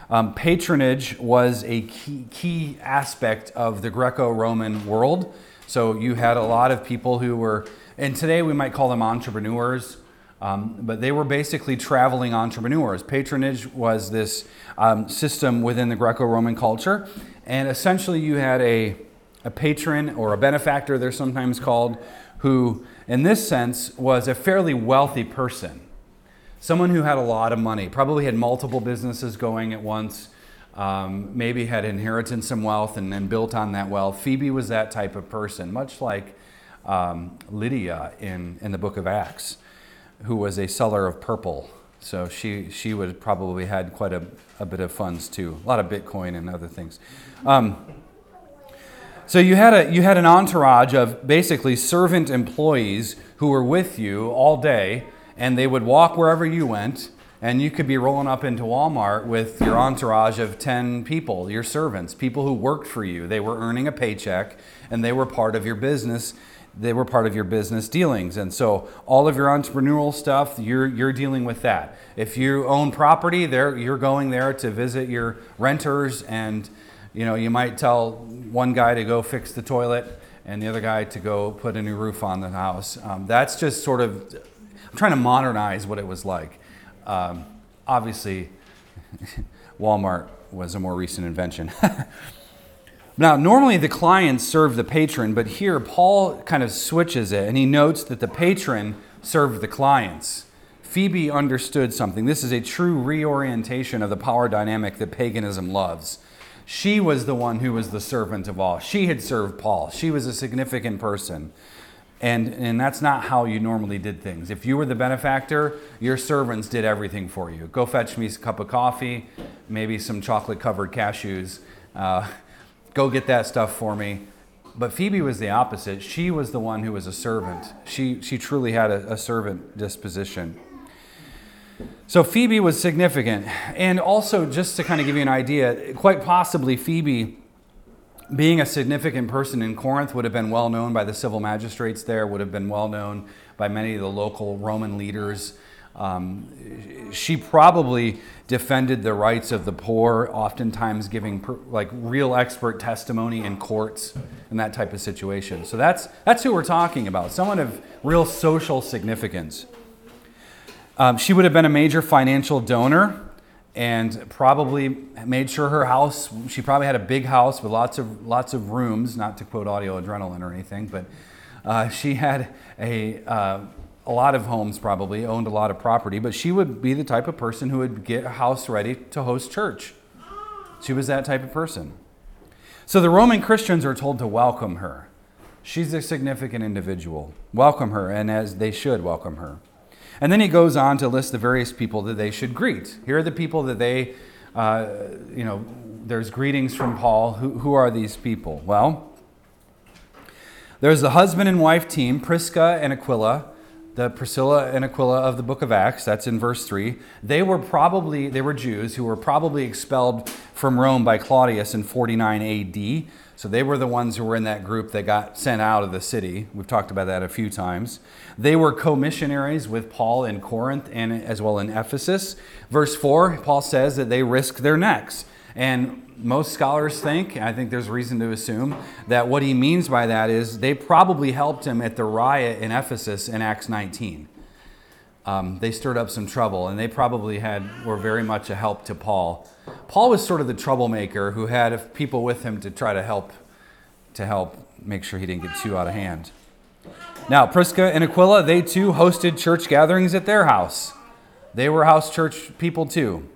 Um, 0.09 0.33
patronage 0.33 1.19
was 1.19 1.63
a 1.65 1.81
key, 1.81 2.25
key 2.31 2.77
aspect 2.81 3.51
of 3.51 3.81
the 3.81 3.89
Greco 3.89 4.29
Roman 4.29 4.85
world. 4.85 5.33
So 5.67 5.99
you 5.99 6.15
had 6.15 6.37
a 6.37 6.43
lot 6.43 6.71
of 6.71 6.85
people 6.85 7.19
who 7.19 7.35
were, 7.35 7.67
and 7.97 8.15
today 8.15 8.41
we 8.41 8.53
might 8.53 8.71
call 8.71 8.87
them 8.87 9.01
entrepreneurs, 9.01 9.97
um, 10.41 10.77
but 10.79 11.01
they 11.01 11.11
were 11.11 11.25
basically 11.25 11.75
traveling 11.75 12.33
entrepreneurs. 12.33 13.03
Patronage 13.03 13.67
was 13.67 14.11
this 14.11 14.47
um, 14.77 15.09
system 15.09 15.61
within 15.61 15.89
the 15.89 15.95
Greco 15.95 16.23
Roman 16.23 16.55
culture. 16.55 17.09
And 17.45 17.67
essentially, 17.67 18.19
you 18.19 18.35
had 18.35 18.61
a, 18.61 18.95
a 19.43 19.51
patron 19.51 20.15
or 20.15 20.33
a 20.33 20.37
benefactor, 20.37 20.97
they're 20.97 21.11
sometimes 21.11 21.59
called, 21.59 21.97
who 22.39 22.85
in 23.07 23.23
this 23.23 23.47
sense, 23.47 23.97
was 23.97 24.27
a 24.27 24.35
fairly 24.35 24.73
wealthy 24.73 25.23
person. 25.23 25.81
Someone 26.67 26.89
who 26.89 27.03
had 27.03 27.17
a 27.17 27.21
lot 27.21 27.53
of 27.53 27.59
money, 27.59 27.87
probably 27.87 28.25
had 28.25 28.35
multiple 28.35 28.81
businesses 28.81 29.37
going 29.37 29.71
at 29.71 29.81
once, 29.81 30.27
um, 30.75 31.31
maybe 31.33 31.67
had 31.67 31.85
inherited 31.85 32.43
some 32.43 32.61
wealth 32.61 32.97
and 32.97 33.13
then 33.13 33.27
built 33.27 33.55
on 33.55 33.71
that 33.71 33.89
wealth. 33.89 34.19
Phoebe 34.19 34.51
was 34.51 34.67
that 34.67 34.91
type 34.91 35.15
of 35.15 35.29
person, 35.29 35.71
much 35.71 36.01
like 36.01 36.37
um, 36.85 37.39
Lydia 37.49 38.11
in, 38.19 38.59
in 38.59 38.73
the 38.73 38.77
book 38.77 38.97
of 38.97 39.07
Acts, 39.07 39.55
who 40.23 40.35
was 40.35 40.57
a 40.57 40.67
seller 40.67 41.07
of 41.07 41.21
purple. 41.21 41.69
So 42.01 42.27
she, 42.27 42.69
she 42.69 42.93
would 42.93 43.21
probably 43.21 43.67
had 43.67 43.93
quite 43.93 44.11
a, 44.11 44.23
a 44.59 44.65
bit 44.65 44.81
of 44.81 44.91
funds 44.91 45.29
too, 45.29 45.61
a 45.63 45.65
lot 45.69 45.79
of 45.79 45.85
Bitcoin 45.85 46.35
and 46.35 46.49
other 46.49 46.67
things. 46.67 46.99
Um, 47.45 47.77
so 49.25 49.39
you 49.39 49.55
had, 49.55 49.73
a, 49.73 49.89
you 49.89 50.01
had 50.01 50.17
an 50.17 50.25
entourage 50.25 50.93
of 50.93 51.25
basically 51.25 51.77
servant 51.77 52.29
employees 52.29 53.15
who 53.37 53.47
were 53.47 53.63
with 53.63 53.97
you 53.97 54.31
all 54.31 54.57
day, 54.57 55.05
and 55.37 55.57
they 55.57 55.67
would 55.67 55.83
walk 55.83 56.17
wherever 56.17 56.45
you 56.45 56.65
went, 56.65 57.11
and 57.41 57.61
you 57.61 57.69
could 57.69 57.87
be 57.87 57.97
rolling 57.97 58.27
up 58.27 58.43
into 58.43 58.63
Walmart 58.63 59.25
with 59.25 59.61
your 59.61 59.77
entourage 59.77 60.39
of 60.39 60.57
10 60.57 61.03
people, 61.03 61.51
your 61.51 61.63
servants, 61.63 62.15
people 62.15 62.45
who 62.45 62.53
worked 62.53 62.87
for 62.87 63.03
you. 63.03 63.27
They 63.27 63.39
were 63.39 63.57
earning 63.57 63.87
a 63.87 63.91
paycheck, 63.91 64.57
and 64.89 65.03
they 65.03 65.11
were 65.11 65.25
part 65.25 65.55
of 65.55 65.65
your 65.65 65.75
business. 65.75 66.33
They 66.79 66.93
were 66.93 67.05
part 67.05 67.27
of 67.27 67.35
your 67.35 67.43
business 67.43 67.87
dealings. 67.87 68.37
And 68.37 68.53
so 68.53 68.87
all 69.05 69.27
of 69.27 69.35
your 69.35 69.47
entrepreneurial 69.47 70.13
stuff, 70.13 70.59
you're, 70.59 70.87
you're 70.87 71.13
dealing 71.13 71.45
with 71.45 71.61
that. 71.61 71.97
If 72.15 72.37
you 72.37 72.65
own 72.67 72.91
property, 72.91 73.45
there, 73.45 73.77
you're 73.77 73.97
going 73.97 74.29
there 74.29 74.53
to 74.53 74.69
visit 74.69 75.09
your 75.09 75.37
renters 75.57 76.21
and 76.23 76.69
you 77.17 77.25
know, 77.25 77.33
you 77.33 77.49
might 77.49 77.79
tell 77.79 78.11
one 78.11 78.73
guy 78.73 78.93
to 78.93 79.03
go 79.03 79.23
fix 79.23 79.51
the 79.51 79.63
toilet 79.63 80.19
and 80.45 80.61
the 80.61 80.67
other 80.67 80.81
guy 80.81 81.03
to 81.03 81.19
go 81.19 81.49
put 81.49 81.75
a 81.75 81.81
new 81.81 81.95
roof 81.95 82.21
on 82.21 82.41
the 82.41 82.49
house. 82.49 82.95
Um, 83.03 83.25
that's 83.25 83.59
just 83.59 83.83
sort 83.83 84.01
of, 84.01 84.35
trying 84.97 85.11
to 85.11 85.17
modernize 85.17 85.87
what 85.87 85.99
it 85.99 86.05
was 86.05 86.25
like. 86.25 86.59
Um, 87.05 87.45
obviously, 87.87 88.49
Walmart 89.79 90.27
was 90.51 90.75
a 90.75 90.79
more 90.79 90.95
recent 90.95 91.25
invention. 91.25 91.71
Now, 93.19 93.35
normally 93.35 93.77
the 93.77 93.89
clients 93.89 94.47
serve 94.47 94.75
the 94.75 94.83
patron, 94.83 95.33
but 95.33 95.47
here 95.47 95.79
Paul 95.79 96.39
kind 96.43 96.61
of 96.61 96.71
switches 96.71 97.31
it 97.31 97.47
and 97.47 97.57
he 97.57 97.65
notes 97.65 98.03
that 98.03 98.19
the 98.19 98.27
patron 98.27 98.95
served 99.23 99.61
the 99.61 99.67
clients. 99.67 100.45
Phoebe 100.83 101.31
understood 101.31 101.95
something. 101.95 102.25
This 102.25 102.43
is 102.43 102.51
a 102.51 102.61
true 102.61 103.01
reorientation 103.01 104.03
of 104.03 104.11
the 104.11 104.17
power 104.17 104.47
dynamic 104.47 104.99
that 104.99 105.09
paganism 105.09 105.73
loves. 105.73 106.19
She 106.63 106.99
was 106.99 107.25
the 107.25 107.33
one 107.33 107.59
who 107.59 107.73
was 107.73 107.89
the 107.89 107.99
servant 107.99 108.47
of 108.47 108.59
all. 108.59 108.77
She 108.77 109.07
had 109.07 109.23
served 109.23 109.57
Paul. 109.57 109.89
She 109.89 110.11
was 110.11 110.27
a 110.27 110.33
significant 110.33 110.99
person. 110.99 111.51
And, 112.19 112.53
and 112.53 112.79
that's 112.79 113.01
not 113.01 113.25
how 113.25 113.45
you 113.45 113.59
normally 113.59 113.99
did 113.99 114.21
things. 114.21 114.49
If 114.49 114.65
you 114.65 114.75
were 114.75 114.85
the 114.85 114.95
benefactor, 114.95 115.79
your 115.99 116.17
servants 116.17 116.67
did 116.67 116.83
everything 116.83 117.29
for 117.29 117.51
you. 117.51 117.67
Go 117.67 117.85
fetch 117.85 118.17
me 118.17 118.25
a 118.25 118.31
cup 118.31 118.59
of 118.59 118.67
coffee, 118.67 119.27
maybe 119.69 119.99
some 119.99 120.19
chocolate 120.19 120.59
covered 120.59 120.91
cashews. 120.91 121.59
Uh, 121.95 122.27
go 122.95 123.09
get 123.09 123.27
that 123.27 123.45
stuff 123.45 123.75
for 123.75 123.95
me. 123.95 124.21
But 124.75 124.93
Phoebe 124.93 125.21
was 125.21 125.39
the 125.39 125.49
opposite. 125.49 126.01
She 126.01 126.31
was 126.31 126.51
the 126.51 126.59
one 126.59 126.83
who 126.83 126.91
was 126.91 127.07
a 127.07 127.13
servant. 127.13 127.73
She, 127.85 128.21
she 128.21 128.37
truly 128.37 128.71
had 128.71 128.91
a, 128.91 129.13
a 129.13 129.17
servant 129.17 129.77
disposition. 129.77 130.59
So 132.07 132.23
Phoebe 132.23 132.59
was 132.59 132.79
significant. 132.79 133.47
And 133.75 133.99
also, 133.99 134.49
just 134.49 134.75
to 134.77 134.83
kind 134.83 135.01
of 135.01 135.05
give 135.07 135.15
you 135.15 135.21
an 135.21 135.27
idea, 135.27 135.93
quite 135.93 136.23
possibly 136.23 136.77
Phoebe 136.77 137.37
being 138.35 138.59
a 138.59 138.65
significant 138.65 139.29
person 139.29 139.61
in 139.61 139.75
Corinth 139.75 140.13
would 140.13 140.25
have 140.25 140.33
been 140.33 140.49
well 140.49 140.69
known 140.69 140.93
by 140.93 141.03
the 141.03 141.13
civil 141.13 141.39
magistrates 141.39 142.03
there, 142.03 142.27
would 142.27 142.39
have 142.39 142.51
been 142.51 142.69
well 142.69 142.87
known 142.87 143.27
by 143.55 143.67
many 143.67 143.95
of 143.95 144.01
the 144.01 144.09
local 144.09 144.57
Roman 144.57 144.97
leaders. 144.97 145.53
Um, 145.95 147.11
she 147.11 147.37
probably 147.37 148.19
defended 148.47 149.01
the 149.01 149.13
rights 149.13 149.51
of 149.51 149.65
the 149.65 149.71
poor, 149.71 150.29
oftentimes 150.31 151.07
giving 151.07 151.39
per, 151.39 151.53
like 151.69 151.89
real 151.91 152.35
expert 152.35 152.79
testimony 152.79 153.43
in 153.43 153.57
courts 153.57 154.13
and 154.51 154.59
that 154.59 154.73
type 154.73 154.93
of 154.93 155.01
situation. 155.01 155.65
So 155.65 155.75
that's 155.75 156.07
that's 156.23 156.43
who 156.43 156.53
we're 156.53 156.63
talking 156.63 157.07
about. 157.07 157.31
Someone 157.31 157.57
of 157.57 157.81
real 158.03 158.25
social 158.25 158.81
significance. 158.81 159.65
Um, 160.99 161.17
she 161.17 161.33
would 161.33 161.45
have 161.45 161.53
been 161.53 161.65
a 161.65 161.69
major 161.69 162.01
financial 162.01 162.59
donor 162.59 163.26
and 163.77 164.27
probably 164.27 164.89
made 165.23 165.51
sure 165.51 165.69
her 165.69 165.85
house 165.85 166.29
she 166.49 166.63
probably 166.63 166.87
had 166.87 166.95
a 166.95 166.99
big 166.99 167.25
house 167.25 167.61
with 167.61 167.71
lots 167.71 167.99
of 167.99 168.25
lots 168.25 168.55
of 168.55 168.71
rooms 168.71 169.15
not 169.15 169.37
to 169.37 169.45
quote 169.45 169.67
Audio 169.67 170.01
Adrenaline 170.01 170.41
or 170.41 170.51
anything 170.51 170.87
but 170.87 171.05
uh, 171.63 171.87
she 171.87 172.15
had 172.15 172.53
a 172.79 173.23
uh, 173.25 173.59
a 174.07 174.11
lot 174.11 174.33
of 174.33 174.47
homes 174.47 174.79
probably 174.79 175.25
owned 175.25 175.45
a 175.45 175.51
lot 175.51 175.69
of 175.69 175.77
property 175.77 176.17
but 176.17 176.33
she 176.33 176.51
would 176.51 176.81
be 176.81 176.95
the 176.95 177.03
type 177.03 177.27
of 177.27 177.37
person 177.37 177.69
who 177.69 177.77
would 177.77 178.03
get 178.03 178.23
a 178.23 178.29
house 178.29 178.67
ready 178.67 178.95
to 178.95 179.21
host 179.21 179.51
church. 179.51 179.93
She 180.81 180.91
was 180.91 181.05
that 181.07 181.25
type 181.25 181.43
of 181.43 181.53
person. 181.53 181.93
So 182.87 182.99
the 182.99 183.11
roman 183.11 183.43
christians 183.43 183.85
are 183.85 183.93
told 183.93 184.17
to 184.17 184.25
welcome 184.25 184.77
her. 184.77 185.07
She's 185.61 185.93
a 185.93 186.01
significant 186.01 186.63
individual. 186.63 187.33
Welcome 187.53 187.91
her 187.91 188.09
and 188.09 188.31
as 188.31 188.55
they 188.55 188.71
should 188.71 189.03
welcome 189.03 189.35
her 189.35 189.59
and 190.19 190.31
then 190.31 190.39
he 190.39 190.47
goes 190.47 190.75
on 190.75 190.97
to 190.97 191.07
list 191.07 191.31
the 191.31 191.37
various 191.37 191.71
people 191.71 192.01
that 192.03 192.15
they 192.15 192.31
should 192.31 192.53
greet. 192.53 192.97
Here 193.05 193.17
are 193.17 193.23
the 193.23 193.31
people 193.31 193.63
that 193.63 193.79
they, 193.79 194.15
uh, 194.55 194.87
you 195.33 195.43
know, 195.43 195.65
there's 196.05 196.29
greetings 196.29 196.73
from 196.73 196.97
Paul. 196.97 197.33
Who, 197.33 197.59
who 197.59 197.73
are 197.73 197.91
these 197.91 198.15
people? 198.15 198.61
Well, 198.65 199.11
there's 200.79 201.01
the 201.01 201.11
husband 201.11 201.49
and 201.49 201.59
wife 201.59 201.87
team, 201.87 202.19
Prisca 202.19 202.79
and 202.81 202.93
Aquila, 202.93 203.45
the 203.95 204.09
Priscilla 204.11 204.71
and 204.71 204.85
Aquila 204.85 205.21
of 205.21 205.35
the 205.35 205.43
book 205.43 205.61
of 205.63 205.71
Acts. 205.71 206.05
That's 206.05 206.27
in 206.27 206.39
verse 206.39 206.65
3. 206.65 206.97
They 207.23 207.41
were 207.41 207.57
probably, 207.57 208.29
they 208.29 208.41
were 208.41 208.53
Jews 208.53 208.95
who 208.95 209.03
were 209.03 209.17
probably 209.17 209.65
expelled 209.65 210.29
from 210.53 210.79
Rome 210.79 211.03
by 211.03 211.17
Claudius 211.17 211.73
in 211.73 211.83
49 211.83 212.41
AD. 212.41 213.11
So 213.37 213.47
they 213.47 213.61
were 213.61 213.77
the 213.77 213.85
ones 213.85 214.17
who 214.17 214.23
were 214.23 214.35
in 214.35 214.45
that 214.45 214.63
group 214.63 214.91
that 214.93 215.03
got 215.03 215.37
sent 215.37 215.61
out 215.61 215.83
of 215.83 215.91
the 215.91 216.01
city. 216.01 216.47
We've 216.55 216.65
talked 216.65 216.89
about 216.89 217.05
that 217.05 217.21
a 217.21 217.29
few 217.29 217.51
times. 217.51 217.99
They 218.35 218.55
were 218.55 218.73
co 218.73 218.95
missionaries 218.95 219.67
with 219.67 219.91
Paul 219.91 220.25
in 220.25 220.41
Corinth 220.41 220.89
and 220.91 221.13
as 221.13 221.39
well 221.39 221.59
in 221.59 221.69
Ephesus. 221.69 222.35
Verse 222.71 222.95
4, 222.95 223.37
Paul 223.37 223.61
says 223.61 223.95
that 223.95 224.09
they 224.09 224.23
risked 224.23 224.63
their 224.63 224.75
necks. 224.75 225.25
And 225.55 226.03
most 226.17 226.51
scholars 226.51 226.99
think, 226.99 227.37
I 227.37 227.53
think 227.53 227.69
there's 227.69 227.89
reason 227.89 228.17
to 228.21 228.31
assume, 228.31 228.75
that 229.07 229.27
what 229.27 229.43
he 229.43 229.53
means 229.53 229.87
by 229.87 230.07
that 230.07 230.31
is 230.31 230.57
they 230.57 230.73
probably 230.73 231.33
helped 231.33 231.65
him 231.65 231.79
at 231.79 231.95
the 231.95 232.05
riot 232.05 232.59
in 232.59 232.71
Ephesus 232.71 233.29
in 233.29 233.43
Acts 233.43 233.69
19. 233.69 234.27
Um, 235.27 235.59
they 235.59 235.71
stirred 235.71 235.97
up 235.97 236.09
some 236.09 236.25
trouble, 236.25 236.69
and 236.69 236.79
they 236.79 236.87
probably 236.87 237.39
had 237.39 237.85
were 237.85 237.97
very 237.97 238.23
much 238.23 238.49
a 238.49 238.55
help 238.55 238.85
to 238.85 238.95
Paul. 238.95 239.45
Paul 239.89 240.09
was 240.09 240.25
sort 240.25 240.39
of 240.39 240.47
the 240.47 240.53
troublemaker 240.53 241.31
who 241.31 241.47
had 241.47 241.93
people 241.93 242.23
with 242.23 242.43
him 242.43 242.61
to 242.61 242.71
try 242.71 242.93
to 242.93 243.03
help 243.03 243.33
to 244.13 244.25
help 244.25 244.55
make 244.81 245.03
sure 245.03 245.19
he 245.19 245.25
didn't 245.25 245.43
get 245.43 245.55
too 245.57 245.77
out 245.77 245.87
of 245.87 245.93
hand. 245.93 246.31
Now, 247.29 247.45
Prisca 247.45 247.93
and 247.93 248.05
Aquila, 248.05 248.41
they 248.43 248.61
too 248.61 248.93
hosted 248.93 249.37
church 249.37 249.67
gatherings 249.67 250.15
at 250.15 250.25
their 250.25 250.45
house. 250.45 250.93
They 251.53 251.67
were 251.67 251.83
house 251.83 252.13
church 252.13 252.57
people 252.57 252.85
too. 252.85 253.27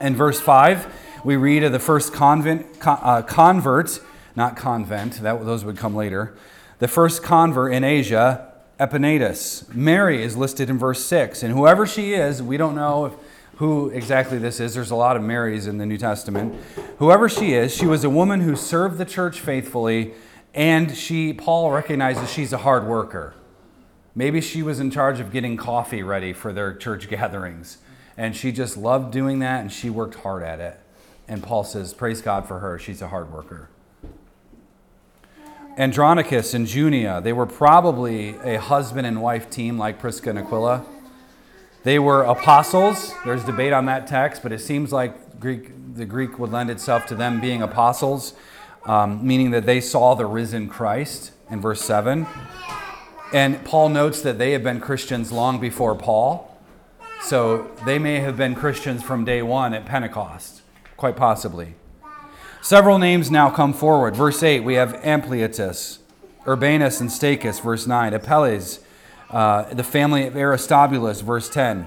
In 0.00 0.14
verse 0.14 0.40
5, 0.40 0.86
we 1.24 1.34
read 1.36 1.64
of 1.64 1.72
the 1.72 1.80
first 1.80 2.12
convent, 2.12 2.64
uh, 2.86 3.22
convert, 3.22 4.00
not 4.36 4.56
convent, 4.56 5.14
that, 5.22 5.44
those 5.44 5.64
would 5.64 5.76
come 5.76 5.96
later, 5.96 6.36
the 6.78 6.88
first 6.88 7.22
convert 7.22 7.72
in 7.72 7.82
Asia, 7.82 8.45
Epaenetus. 8.78 9.72
Mary 9.74 10.22
is 10.22 10.36
listed 10.36 10.68
in 10.68 10.78
verse 10.78 11.04
6, 11.04 11.42
and 11.42 11.54
whoever 11.54 11.86
she 11.86 12.14
is, 12.14 12.42
we 12.42 12.56
don't 12.56 12.74
know 12.74 13.06
if, 13.06 13.12
who 13.56 13.88
exactly 13.88 14.38
this 14.38 14.60
is. 14.60 14.74
There's 14.74 14.90
a 14.90 14.96
lot 14.96 15.16
of 15.16 15.22
Marys 15.22 15.66
in 15.66 15.78
the 15.78 15.86
New 15.86 15.96
Testament. 15.96 16.54
Whoever 16.98 17.28
she 17.28 17.54
is, 17.54 17.74
she 17.74 17.86
was 17.86 18.04
a 18.04 18.10
woman 18.10 18.42
who 18.42 18.54
served 18.54 18.98
the 18.98 19.06
church 19.06 19.40
faithfully 19.40 20.14
and 20.56 20.96
she, 20.96 21.34
Paul 21.34 21.70
recognizes 21.70 22.32
she's 22.32 22.54
a 22.54 22.58
hard 22.58 22.86
worker. 22.86 23.34
Maybe 24.14 24.40
she 24.40 24.62
was 24.62 24.80
in 24.80 24.90
charge 24.90 25.20
of 25.20 25.30
getting 25.30 25.58
coffee 25.58 26.02
ready 26.02 26.32
for 26.32 26.50
their 26.52 26.74
church 26.74 27.08
gatherings. 27.10 27.76
And 28.16 28.34
she 28.34 28.50
just 28.50 28.78
loved 28.78 29.12
doing 29.12 29.40
that 29.40 29.60
and 29.60 29.70
she 29.70 29.90
worked 29.90 30.16
hard 30.16 30.42
at 30.42 30.58
it. 30.58 30.80
And 31.28 31.42
Paul 31.42 31.62
says, 31.62 31.92
Praise 31.92 32.22
God 32.22 32.48
for 32.48 32.60
her. 32.60 32.78
She's 32.78 33.02
a 33.02 33.08
hard 33.08 33.30
worker. 33.30 33.68
Andronicus 35.76 36.54
and 36.54 36.66
Junia, 36.66 37.20
they 37.20 37.32
were 37.32 37.46
probably 37.46 38.36
a 38.38 38.60
husband 38.60 39.06
and 39.06 39.20
wife 39.20 39.50
team 39.50 39.78
like 39.78 39.98
Prisca 39.98 40.30
and 40.30 40.38
Aquila. 40.38 40.84
They 41.84 41.98
were 41.98 42.22
apostles. 42.24 43.12
There's 43.24 43.44
debate 43.44 43.72
on 43.72 43.86
that 43.86 44.06
text, 44.06 44.42
but 44.42 44.52
it 44.52 44.60
seems 44.60 44.92
like 44.92 45.38
Greek, 45.38 45.70
the 45.94 46.06
Greek 46.06 46.38
would 46.38 46.50
lend 46.50 46.70
itself 46.70 47.06
to 47.06 47.14
them 47.14 47.40
being 47.40 47.62
apostles 47.62 48.34
um, 48.86 49.26
meaning 49.26 49.50
that 49.50 49.66
they 49.66 49.80
saw 49.80 50.14
the 50.14 50.26
risen 50.26 50.68
Christ 50.68 51.32
in 51.50 51.60
verse 51.60 51.82
7. 51.82 52.26
And 53.32 53.64
Paul 53.64 53.88
notes 53.88 54.20
that 54.22 54.38
they 54.38 54.52
have 54.52 54.62
been 54.62 54.80
Christians 54.80 55.32
long 55.32 55.60
before 55.60 55.94
Paul. 55.96 56.56
So 57.22 57.70
they 57.84 57.98
may 57.98 58.20
have 58.20 58.36
been 58.36 58.54
Christians 58.54 59.02
from 59.02 59.24
day 59.24 59.42
one 59.42 59.74
at 59.74 59.84
Pentecost, 59.84 60.62
quite 60.96 61.16
possibly. 61.16 61.74
Several 62.66 62.98
names 62.98 63.30
now 63.30 63.48
come 63.48 63.72
forward. 63.72 64.16
Verse 64.16 64.42
8, 64.42 64.64
we 64.64 64.74
have 64.74 64.94
Ampliatus, 65.04 65.98
Urbanus 66.48 67.00
and 67.00 67.08
Stachys, 67.08 67.62
verse 67.62 67.86
9, 67.86 68.12
Apelles, 68.12 68.80
uh, 69.30 69.72
the 69.72 69.84
family 69.84 70.26
of 70.26 70.34
Aristobulus, 70.34 71.20
verse 71.20 71.48
10. 71.48 71.82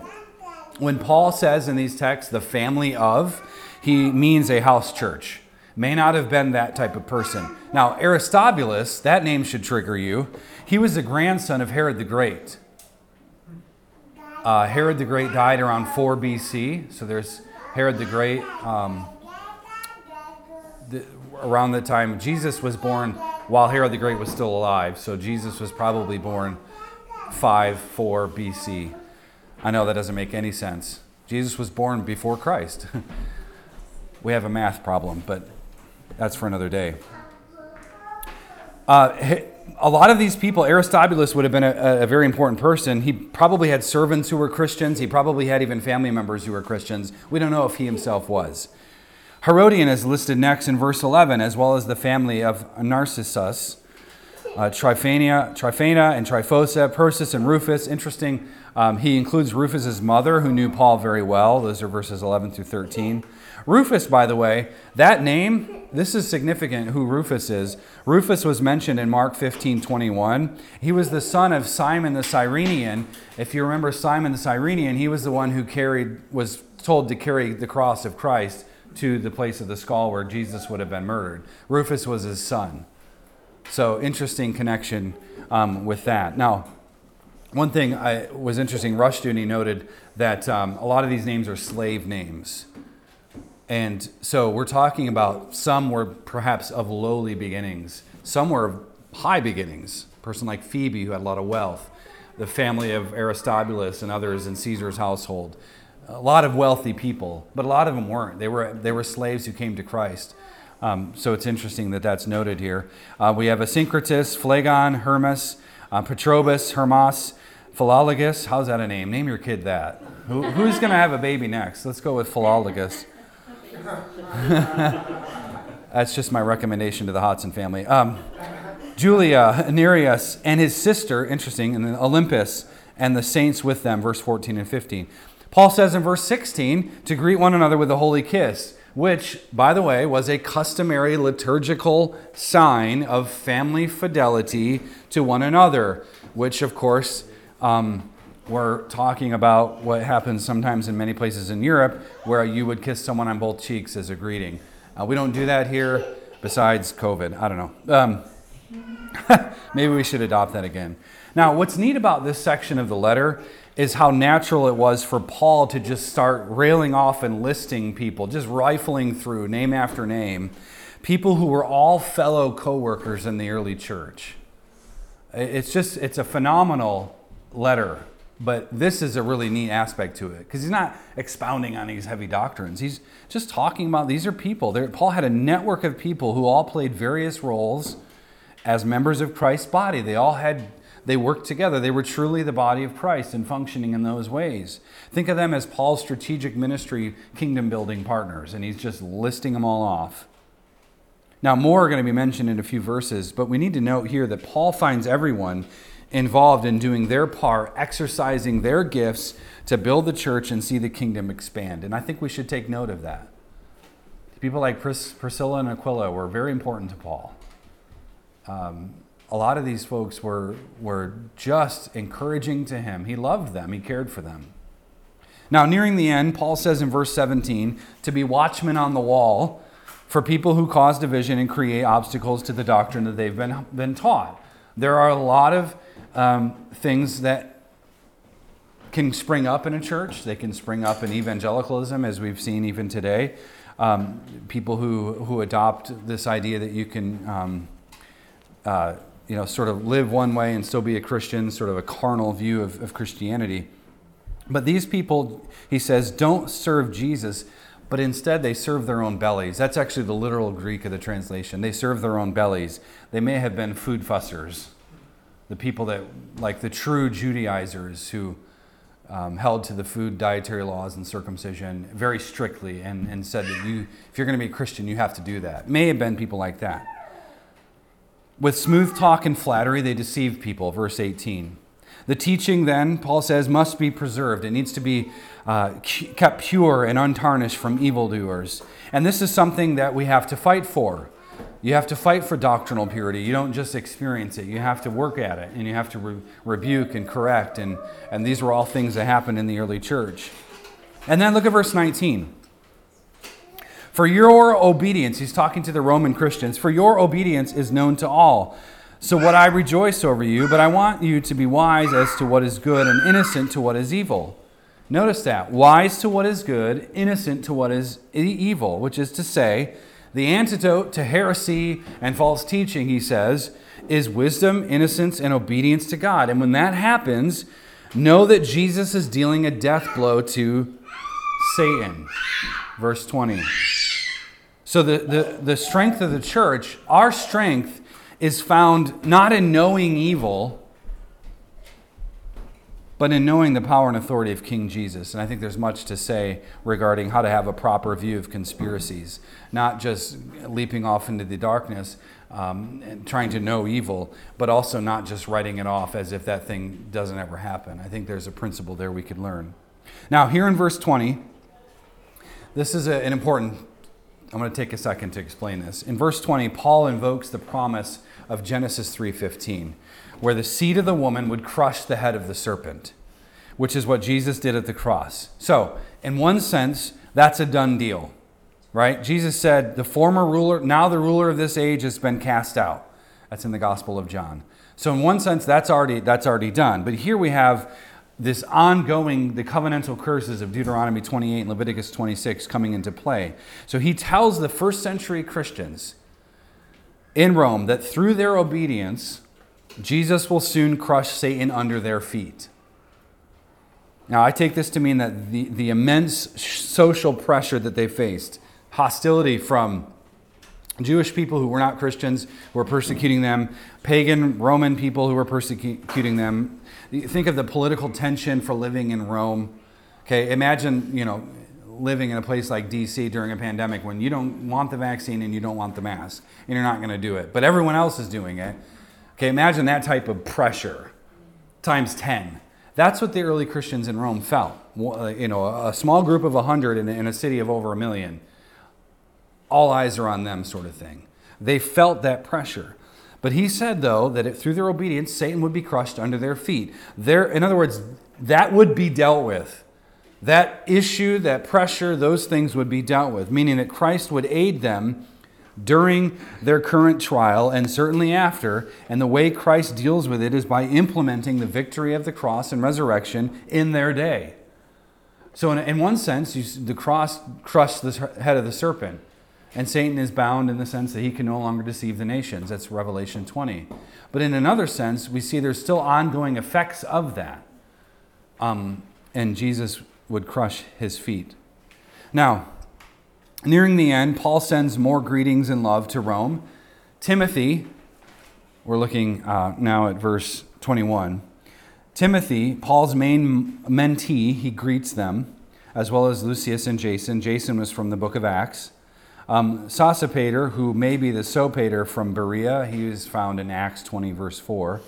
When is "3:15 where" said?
368.95-370.35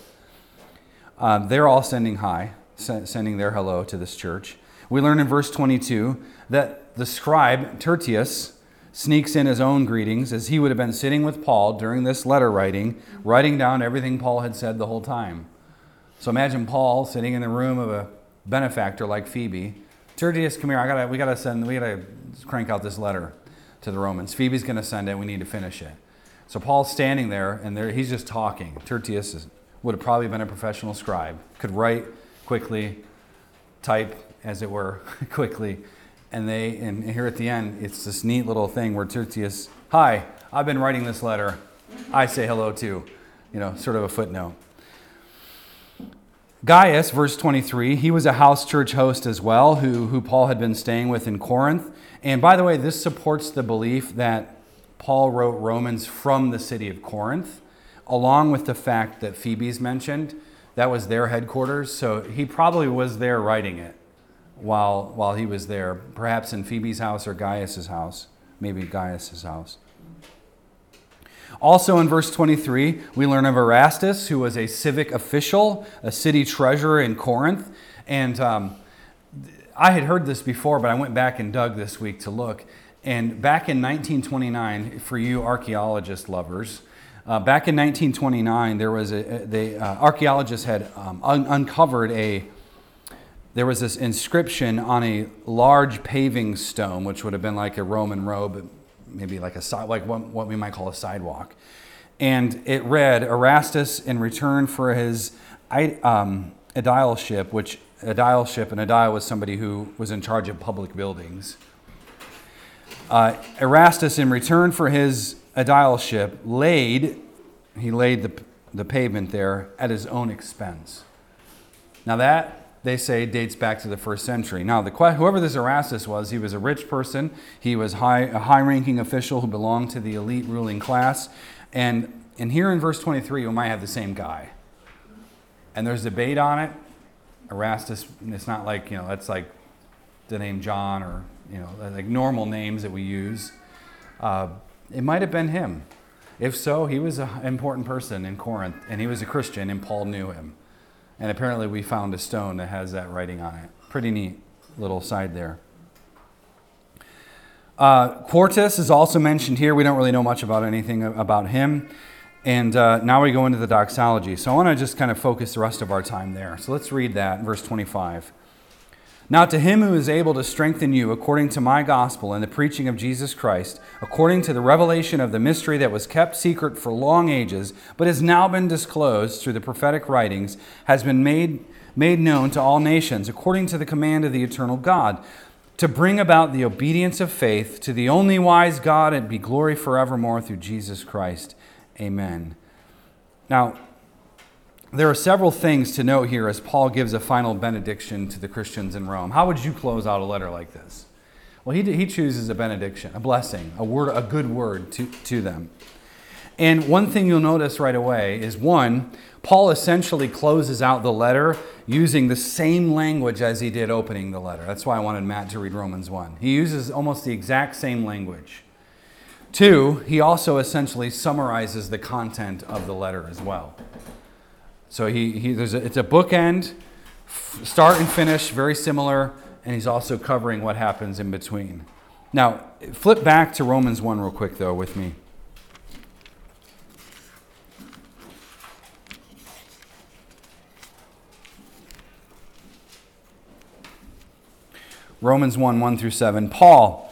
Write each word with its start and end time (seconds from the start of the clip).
Uh, 1.16 1.38
they're 1.46 1.68
all 1.68 1.84
sending 1.84 2.16
hi, 2.16 2.54
sending 2.74 3.36
their 3.36 3.52
hello 3.52 3.84
to 3.84 3.96
this 3.96 4.16
church. 4.16 4.56
We 4.90 5.00
learn 5.00 5.20
in 5.20 5.28
verse 5.28 5.48
22 5.48 6.20
that 6.50 6.96
the 6.96 7.06
scribe, 7.06 7.78
Tertius, 7.78 8.58
sneaks 8.90 9.36
in 9.36 9.46
his 9.46 9.60
own 9.60 9.84
greetings 9.84 10.32
as 10.32 10.48
he 10.48 10.58
would 10.58 10.72
have 10.72 10.78
been 10.78 10.92
sitting 10.92 11.22
with 11.22 11.44
Paul 11.44 11.74
during 11.74 12.02
this 12.02 12.26
letter 12.26 12.50
writing, 12.50 13.00
writing 13.22 13.56
down 13.56 13.80
everything 13.80 14.18
Paul 14.18 14.40
had 14.40 14.56
said 14.56 14.76
the 14.76 14.86
whole 14.86 15.00
time. 15.00 15.46
So 16.18 16.30
imagine 16.30 16.66
Paul 16.66 17.04
sitting 17.04 17.34
in 17.34 17.42
the 17.42 17.48
room 17.48 17.78
of 17.78 17.90
a 17.90 18.08
benefactor 18.44 19.06
like 19.06 19.28
Phoebe. 19.28 19.76
Tertius, 20.16 20.56
come 20.56 20.70
here. 20.70 20.80
I 20.80 20.88
gotta, 20.88 21.06
we 21.06 21.16
gotta 21.16 21.36
send, 21.36 21.64
we 21.64 21.74
gotta 21.74 22.00
crank 22.44 22.70
out 22.70 22.82
this 22.82 22.98
letter 22.98 23.34
to 23.82 23.90
the 23.90 23.98
Romans. 23.98 24.32
Phoebe's 24.32 24.62
going 24.62 24.76
to 24.76 24.82
send 24.82 25.08
it. 25.08 25.18
We 25.18 25.26
need 25.26 25.40
to 25.40 25.46
finish 25.46 25.82
it. 25.82 25.92
So 26.46 26.58
Paul's 26.58 26.90
standing 26.90 27.28
there, 27.28 27.60
and 27.62 27.76
there, 27.76 27.90
he's 27.90 28.10
just 28.10 28.26
talking. 28.26 28.80
Tertius 28.84 29.34
is, 29.34 29.46
would 29.82 29.94
have 29.94 30.00
probably 30.00 30.28
been 30.28 30.40
a 30.40 30.46
professional 30.46 30.94
scribe, 30.94 31.38
could 31.58 31.70
write 31.70 32.04
quickly, 32.46 32.98
type, 33.82 34.16
as 34.44 34.62
it 34.62 34.70
were, 34.70 35.00
quickly. 35.30 35.78
And 36.30 36.48
they, 36.48 36.76
and 36.78 37.10
here 37.10 37.26
at 37.26 37.36
the 37.36 37.48
end, 37.48 37.84
it's 37.84 38.04
this 38.04 38.24
neat 38.24 38.46
little 38.46 38.68
thing 38.68 38.94
where 38.94 39.04
Tertius, 39.04 39.68
hi, 39.90 40.24
I've 40.52 40.66
been 40.66 40.78
writing 40.78 41.04
this 41.04 41.22
letter. 41.22 41.58
I 42.12 42.26
say 42.26 42.46
hello 42.46 42.72
too. 42.72 43.04
You 43.52 43.60
know, 43.60 43.74
sort 43.76 43.96
of 43.96 44.02
a 44.02 44.08
footnote. 44.08 44.54
Gaius, 46.64 47.10
verse 47.10 47.36
23, 47.36 47.96
he 47.96 48.10
was 48.10 48.24
a 48.24 48.34
house 48.34 48.64
church 48.64 48.92
host 48.92 49.26
as 49.26 49.40
well, 49.40 49.76
who, 49.76 50.06
who 50.06 50.20
Paul 50.20 50.46
had 50.46 50.60
been 50.60 50.74
staying 50.76 51.08
with 51.08 51.26
in 51.26 51.38
Corinth. 51.38 51.90
And 52.22 52.40
by 52.40 52.56
the 52.56 52.64
way, 52.64 52.76
this 52.76 53.02
supports 53.02 53.50
the 53.50 53.62
belief 53.62 54.14
that 54.16 54.56
Paul 54.98 55.30
wrote 55.30 55.52
Romans 55.52 56.06
from 56.06 56.50
the 56.50 56.58
city 56.58 56.88
of 56.88 57.02
Corinth, 57.02 57.60
along 58.06 58.52
with 58.52 58.66
the 58.66 58.74
fact 58.74 59.20
that 59.20 59.36
Phoebe's 59.36 59.80
mentioned. 59.80 60.40
That 60.74 60.90
was 60.90 61.08
their 61.08 61.28
headquarters, 61.28 61.92
so 61.92 62.22
he 62.22 62.44
probably 62.46 62.88
was 62.88 63.18
there 63.18 63.40
writing 63.40 63.78
it 63.78 63.96
while, 64.56 65.12
while 65.14 65.34
he 65.34 65.44
was 65.44 65.66
there, 65.66 65.94
perhaps 65.94 66.52
in 66.52 66.64
Phoebe's 66.64 67.00
house 67.00 67.26
or 67.26 67.34
Gaius's 67.34 67.88
house, 67.88 68.28
maybe 68.60 68.82
Gaius's 68.82 69.42
house. 69.42 69.78
Also 71.60 71.98
in 71.98 72.08
verse 72.08 72.30
23, 72.30 73.00
we 73.14 73.26
learn 73.26 73.44
of 73.44 73.56
Erastus, 73.56 74.28
who 74.28 74.38
was 74.38 74.56
a 74.56 74.66
civic 74.66 75.12
official, 75.12 75.86
a 76.02 76.10
city 76.10 76.44
treasurer 76.44 77.00
in 77.00 77.14
Corinth. 77.14 77.70
And 78.06 78.40
um, 78.40 78.76
I 79.76 79.92
had 79.92 80.04
heard 80.04 80.26
this 80.26 80.42
before, 80.42 80.78
but 80.78 80.90
I 80.90 80.94
went 80.94 81.14
back 81.14 81.38
and 81.38 81.52
dug 81.52 81.76
this 81.76 82.00
week 82.00 82.20
to 82.20 82.30
look. 82.30 82.64
And 83.04 83.40
back 83.40 83.68
in 83.68 83.80
1929, 83.80 84.98
for 84.98 85.16
you 85.16 85.42
archaeologist 85.42 86.28
lovers, 86.28 86.82
uh, 87.26 87.38
back 87.40 87.68
in 87.68 87.76
1929, 87.76 88.78
there 88.78 88.90
was 88.90 89.12
a, 89.12 89.22
the 89.46 89.76
uh, 89.76 89.94
archaeologists 89.96 90.66
had 90.66 90.90
um, 90.94 91.20
un- 91.22 91.46
uncovered 91.46 92.10
a 92.10 92.44
there 93.54 93.66
was 93.66 93.80
this 93.80 93.96
inscription 93.96 94.78
on 94.78 95.04
a 95.04 95.26
large 95.44 96.02
paving 96.02 96.56
stone, 96.56 97.04
which 97.04 97.22
would 97.22 97.34
have 97.34 97.42
been 97.42 97.54
like 97.54 97.76
a 97.76 97.82
Roman 97.82 98.24
road, 98.24 98.66
maybe 99.06 99.38
like 99.38 99.56
a 99.56 99.76
like 99.86 100.06
what, 100.06 100.20
what 100.20 100.46
we 100.46 100.56
might 100.56 100.72
call 100.72 100.88
a 100.88 100.94
sidewalk, 100.94 101.54
and 102.18 102.62
it 102.64 102.82
read 102.84 103.22
Erastus 103.22 104.00
in 104.00 104.18
return 104.18 104.66
for 104.66 104.94
his 104.94 105.32
um, 105.70 106.52
aedileship, 106.74 107.52
which 107.52 107.78
aedileship, 108.02 108.72
and 108.72 108.80
aedile 108.80 109.12
was 109.12 109.24
somebody 109.24 109.56
who 109.56 109.92
was 109.98 110.10
in 110.10 110.20
charge 110.20 110.48
of 110.48 110.60
public 110.60 110.94
buildings. 110.94 111.56
Uh, 113.10 113.36
Erastus, 113.60 114.18
in 114.18 114.30
return 114.30 114.72
for 114.72 114.88
his 114.88 115.36
aedileship, 115.56 116.38
laid, 116.44 117.20
he 117.78 117.90
laid 117.90 118.22
the, 118.22 118.42
the 118.72 118.84
pavement 118.84 119.30
there 119.30 119.70
at 119.78 119.90
his 119.90 120.06
own 120.06 120.30
expense. 120.30 121.04
Now 122.04 122.16
that, 122.16 122.58
they 122.84 122.96
say, 122.96 123.26
dates 123.26 123.54
back 123.54 123.80
to 123.82 123.88
the 123.88 123.96
first 123.96 124.24
century. 124.24 124.64
Now, 124.64 124.82
the, 124.82 124.90
whoever 124.90 125.38
this 125.38 125.54
Erastus 125.54 126.08
was, 126.08 126.30
he 126.30 126.38
was 126.38 126.52
a 126.52 126.58
rich 126.58 126.88
person. 126.88 127.30
He 127.60 127.76
was 127.76 127.94
high, 127.94 128.22
a 128.22 128.40
high-ranking 128.40 128.98
official 128.98 129.40
who 129.40 129.46
belonged 129.46 129.90
to 129.90 130.00
the 130.00 130.14
elite 130.14 130.46
ruling 130.46 130.80
class. 130.80 131.28
And, 131.72 132.12
and 132.38 132.50
here 132.50 132.72
in 132.72 132.80
verse 132.80 132.98
23, 132.98 133.46
we 133.46 133.52
might 133.52 133.68
have 133.68 133.80
the 133.80 133.86
same 133.86 134.14
guy. 134.14 134.50
And 135.76 135.86
there's 135.86 136.02
debate 136.02 136.38
on 136.38 136.58
it 136.58 136.72
Erastus, 137.52 138.06
it's 138.26 138.46
not 138.46 138.64
like, 138.64 138.90
you 138.90 138.96
know, 138.96 139.06
that's 139.06 139.28
like 139.28 139.50
the 140.28 140.38
name 140.38 140.60
John 140.60 141.02
or, 141.02 141.24
you 141.52 141.58
know, 141.58 141.68
like 141.94 142.06
normal 142.06 142.46
names 142.46 142.82
that 142.82 142.90
we 142.90 143.02
use. 143.02 143.52
Uh, 144.20 144.48
it 144.92 145.02
might 145.02 145.22
have 145.22 145.30
been 145.30 145.48
him. 145.48 145.84
If 146.40 146.56
so, 146.56 146.86
he 146.86 146.98
was 146.98 147.18
an 147.18 147.28
important 147.44 147.86
person 147.86 148.24
in 148.24 148.36
Corinth, 148.36 148.76
and 148.88 149.00
he 149.00 149.06
was 149.06 149.22
a 149.22 149.26
Christian, 149.26 149.70
and 149.70 149.82
Paul 149.82 150.06
knew 150.06 150.30
him. 150.30 150.54
And 151.20 151.30
apparently, 151.30 151.66
we 151.66 151.82
found 151.82 152.14
a 152.14 152.18
stone 152.18 152.56
that 152.56 152.68
has 152.68 152.92
that 152.92 153.08
writing 153.10 153.40
on 153.40 153.54
it. 153.56 153.70
Pretty 153.88 154.10
neat 154.10 154.40
little 154.78 155.00
side 155.00 155.34
there. 155.34 155.60
Uh, 157.78 158.22
Quartus 158.22 158.78
is 158.78 158.90
also 158.90 159.18
mentioned 159.18 159.58
here. 159.58 159.74
We 159.74 159.82
don't 159.82 159.96
really 159.96 160.12
know 160.12 160.22
much 160.22 160.42
about 160.42 160.64
anything 160.64 161.02
about 161.02 161.48
him. 161.48 161.88
And 162.44 162.74
uh, 162.74 162.98
now 162.98 163.22
we 163.22 163.30
go 163.30 163.46
into 163.46 163.58
the 163.58 163.66
doxology. 163.66 164.36
So 164.36 164.50
I 164.50 164.54
want 164.54 164.68
to 164.68 164.74
just 164.74 164.96
kind 164.96 165.10
of 165.10 165.18
focus 165.18 165.54
the 165.54 165.60
rest 165.60 165.80
of 165.80 165.92
our 165.92 166.02
time 166.02 166.34
there. 166.34 166.56
So 166.58 166.72
let's 166.72 166.90
read 166.90 167.14
that, 167.14 167.42
verse 167.42 167.62
25. 167.62 168.32
Now, 169.30 169.46
to 169.46 169.58
him 169.58 169.80
who 169.80 169.94
is 169.94 170.08
able 170.08 170.34
to 170.34 170.44
strengthen 170.44 170.92
you 170.92 171.10
according 171.10 171.48
to 171.50 171.60
my 171.60 171.82
gospel 171.82 172.34
and 172.34 172.42
the 172.42 172.48
preaching 172.48 172.88
of 172.88 172.96
Jesus 172.96 173.32
Christ, 173.32 173.80
according 174.02 174.42
to 174.42 174.52
the 174.52 174.60
revelation 174.60 175.20
of 175.20 175.32
the 175.32 175.38
mystery 175.38 175.78
that 175.78 175.92
was 175.92 176.06
kept 176.06 176.36
secret 176.36 176.76
for 176.76 176.92
long 176.92 177.30
ages, 177.30 177.72
but 177.96 178.08
has 178.08 178.20
now 178.20 178.48
been 178.48 178.68
disclosed 178.68 179.40
through 179.40 179.54
the 179.54 179.60
prophetic 179.60 180.08
writings, 180.08 180.58
has 180.84 181.02
been 181.02 181.22
made, 181.22 181.64
made 181.94 182.18
known 182.18 182.50
to 182.50 182.60
all 182.60 182.80
nations, 182.80 183.28
according 183.28 183.66
to 183.66 183.78
the 183.78 183.86
command 183.86 184.24
of 184.24 184.32
the 184.32 184.42
eternal 184.42 184.76
God, 184.76 185.24
to 185.78 185.88
bring 185.88 186.20
about 186.20 186.52
the 186.52 186.64
obedience 186.64 187.20
of 187.20 187.32
faith 187.32 187.80
to 187.80 187.92
the 187.92 188.08
only 188.08 188.38
wise 188.38 188.80
God 188.80 189.14
and 189.14 189.28
be 189.28 189.38
glory 189.38 189.76
forevermore 189.76 190.42
through 190.42 190.56
Jesus 190.56 191.04
Christ. 191.04 191.54
Amen. 192.00 192.56
Now, 193.48 193.78
there 194.92 195.08
are 195.08 195.14
several 195.14 195.50
things 195.50 195.94
to 195.96 196.04
note 196.04 196.28
here 196.28 196.48
as 196.48 196.60
Paul 196.60 196.90
gives 196.90 197.12
a 197.12 197.20
final 197.20 197.54
benediction 197.54 198.28
to 198.28 198.38
the 198.38 198.48
Christians 198.48 198.94
in 198.94 199.08
Rome. 199.08 199.30
How 199.30 199.46
would 199.46 199.64
you 199.64 199.72
close 199.72 200.06
out 200.06 200.20
a 200.20 200.24
letter 200.24 200.50
like 200.50 200.72
this? 200.72 201.06
Well, 201.64 201.76
he, 201.76 201.82
he 201.82 202.06
chooses 202.06 202.48
a 202.48 202.54
benediction, 202.54 203.12
a 203.14 203.20
blessing, 203.20 203.72
a 203.78 203.84
word, 203.84 204.14
a 204.14 204.22
good 204.22 204.50
word 204.50 204.92
to, 204.92 205.06
to 205.06 205.40
them. 205.40 205.70
And 206.58 206.88
one 206.88 207.06
thing 207.06 207.26
you'll 207.26 207.40
notice 207.40 207.80
right 207.80 207.94
away 207.94 208.40
is 208.40 208.56
one, 208.56 209.10
Paul 209.42 209.70
essentially 209.70 210.28
closes 210.28 210.82
out 210.82 211.02
the 211.02 211.12
letter 211.12 211.56
using 211.86 212.28
the 212.28 212.36
same 212.36 212.92
language 212.92 213.40
as 213.40 213.60
he 213.60 213.70
did 213.70 213.90
opening 213.90 214.30
the 214.30 214.40
letter. 214.40 214.64
That's 214.66 214.84
why 214.84 214.96
I 214.96 215.00
wanted 215.00 215.24
Matt 215.24 215.50
to 215.50 215.58
read 215.58 215.72
Romans 215.72 216.10
1. 216.10 216.36
He 216.40 216.50
uses 216.50 216.90
almost 216.90 217.24
the 217.24 217.32
exact 217.32 217.76
same 217.76 218.04
language. 218.04 218.62
Two, 219.52 219.96
he 220.06 220.18
also 220.18 220.56
essentially 220.56 221.10
summarizes 221.10 221.90
the 221.90 221.98
content 221.98 222.62
of 222.62 222.86
the 222.86 222.94
letter 222.94 223.26
as 223.30 223.40
well. 223.42 223.76
So 224.88 225.06
he, 225.06 225.38
he 225.38 225.52
there's 225.52 225.74
a, 225.74 225.84
it's 225.84 225.98
a 225.98 226.02
bookend, 226.02 226.72
start 227.62 227.98
and 227.98 228.08
finish, 228.08 228.48
very 228.48 228.74
similar, 228.74 229.32
and 229.64 229.74
he's 229.74 229.86
also 229.86 230.16
covering 230.16 230.62
what 230.62 230.76
happens 230.76 231.20
in 231.20 231.30
between. 231.30 231.84
Now, 232.32 232.64
flip 232.92 233.22
back 233.22 233.52
to 233.54 233.64
Romans 233.64 234.00
1 234.00 234.20
real 234.20 234.30
quick, 234.30 234.56
though, 234.56 234.72
with 234.72 234.96
me. 234.96 235.14
Romans 245.20 245.56
1 245.56 245.78
1 245.78 245.98
through 245.98 246.10
7. 246.10 246.48
Paul 246.48 247.11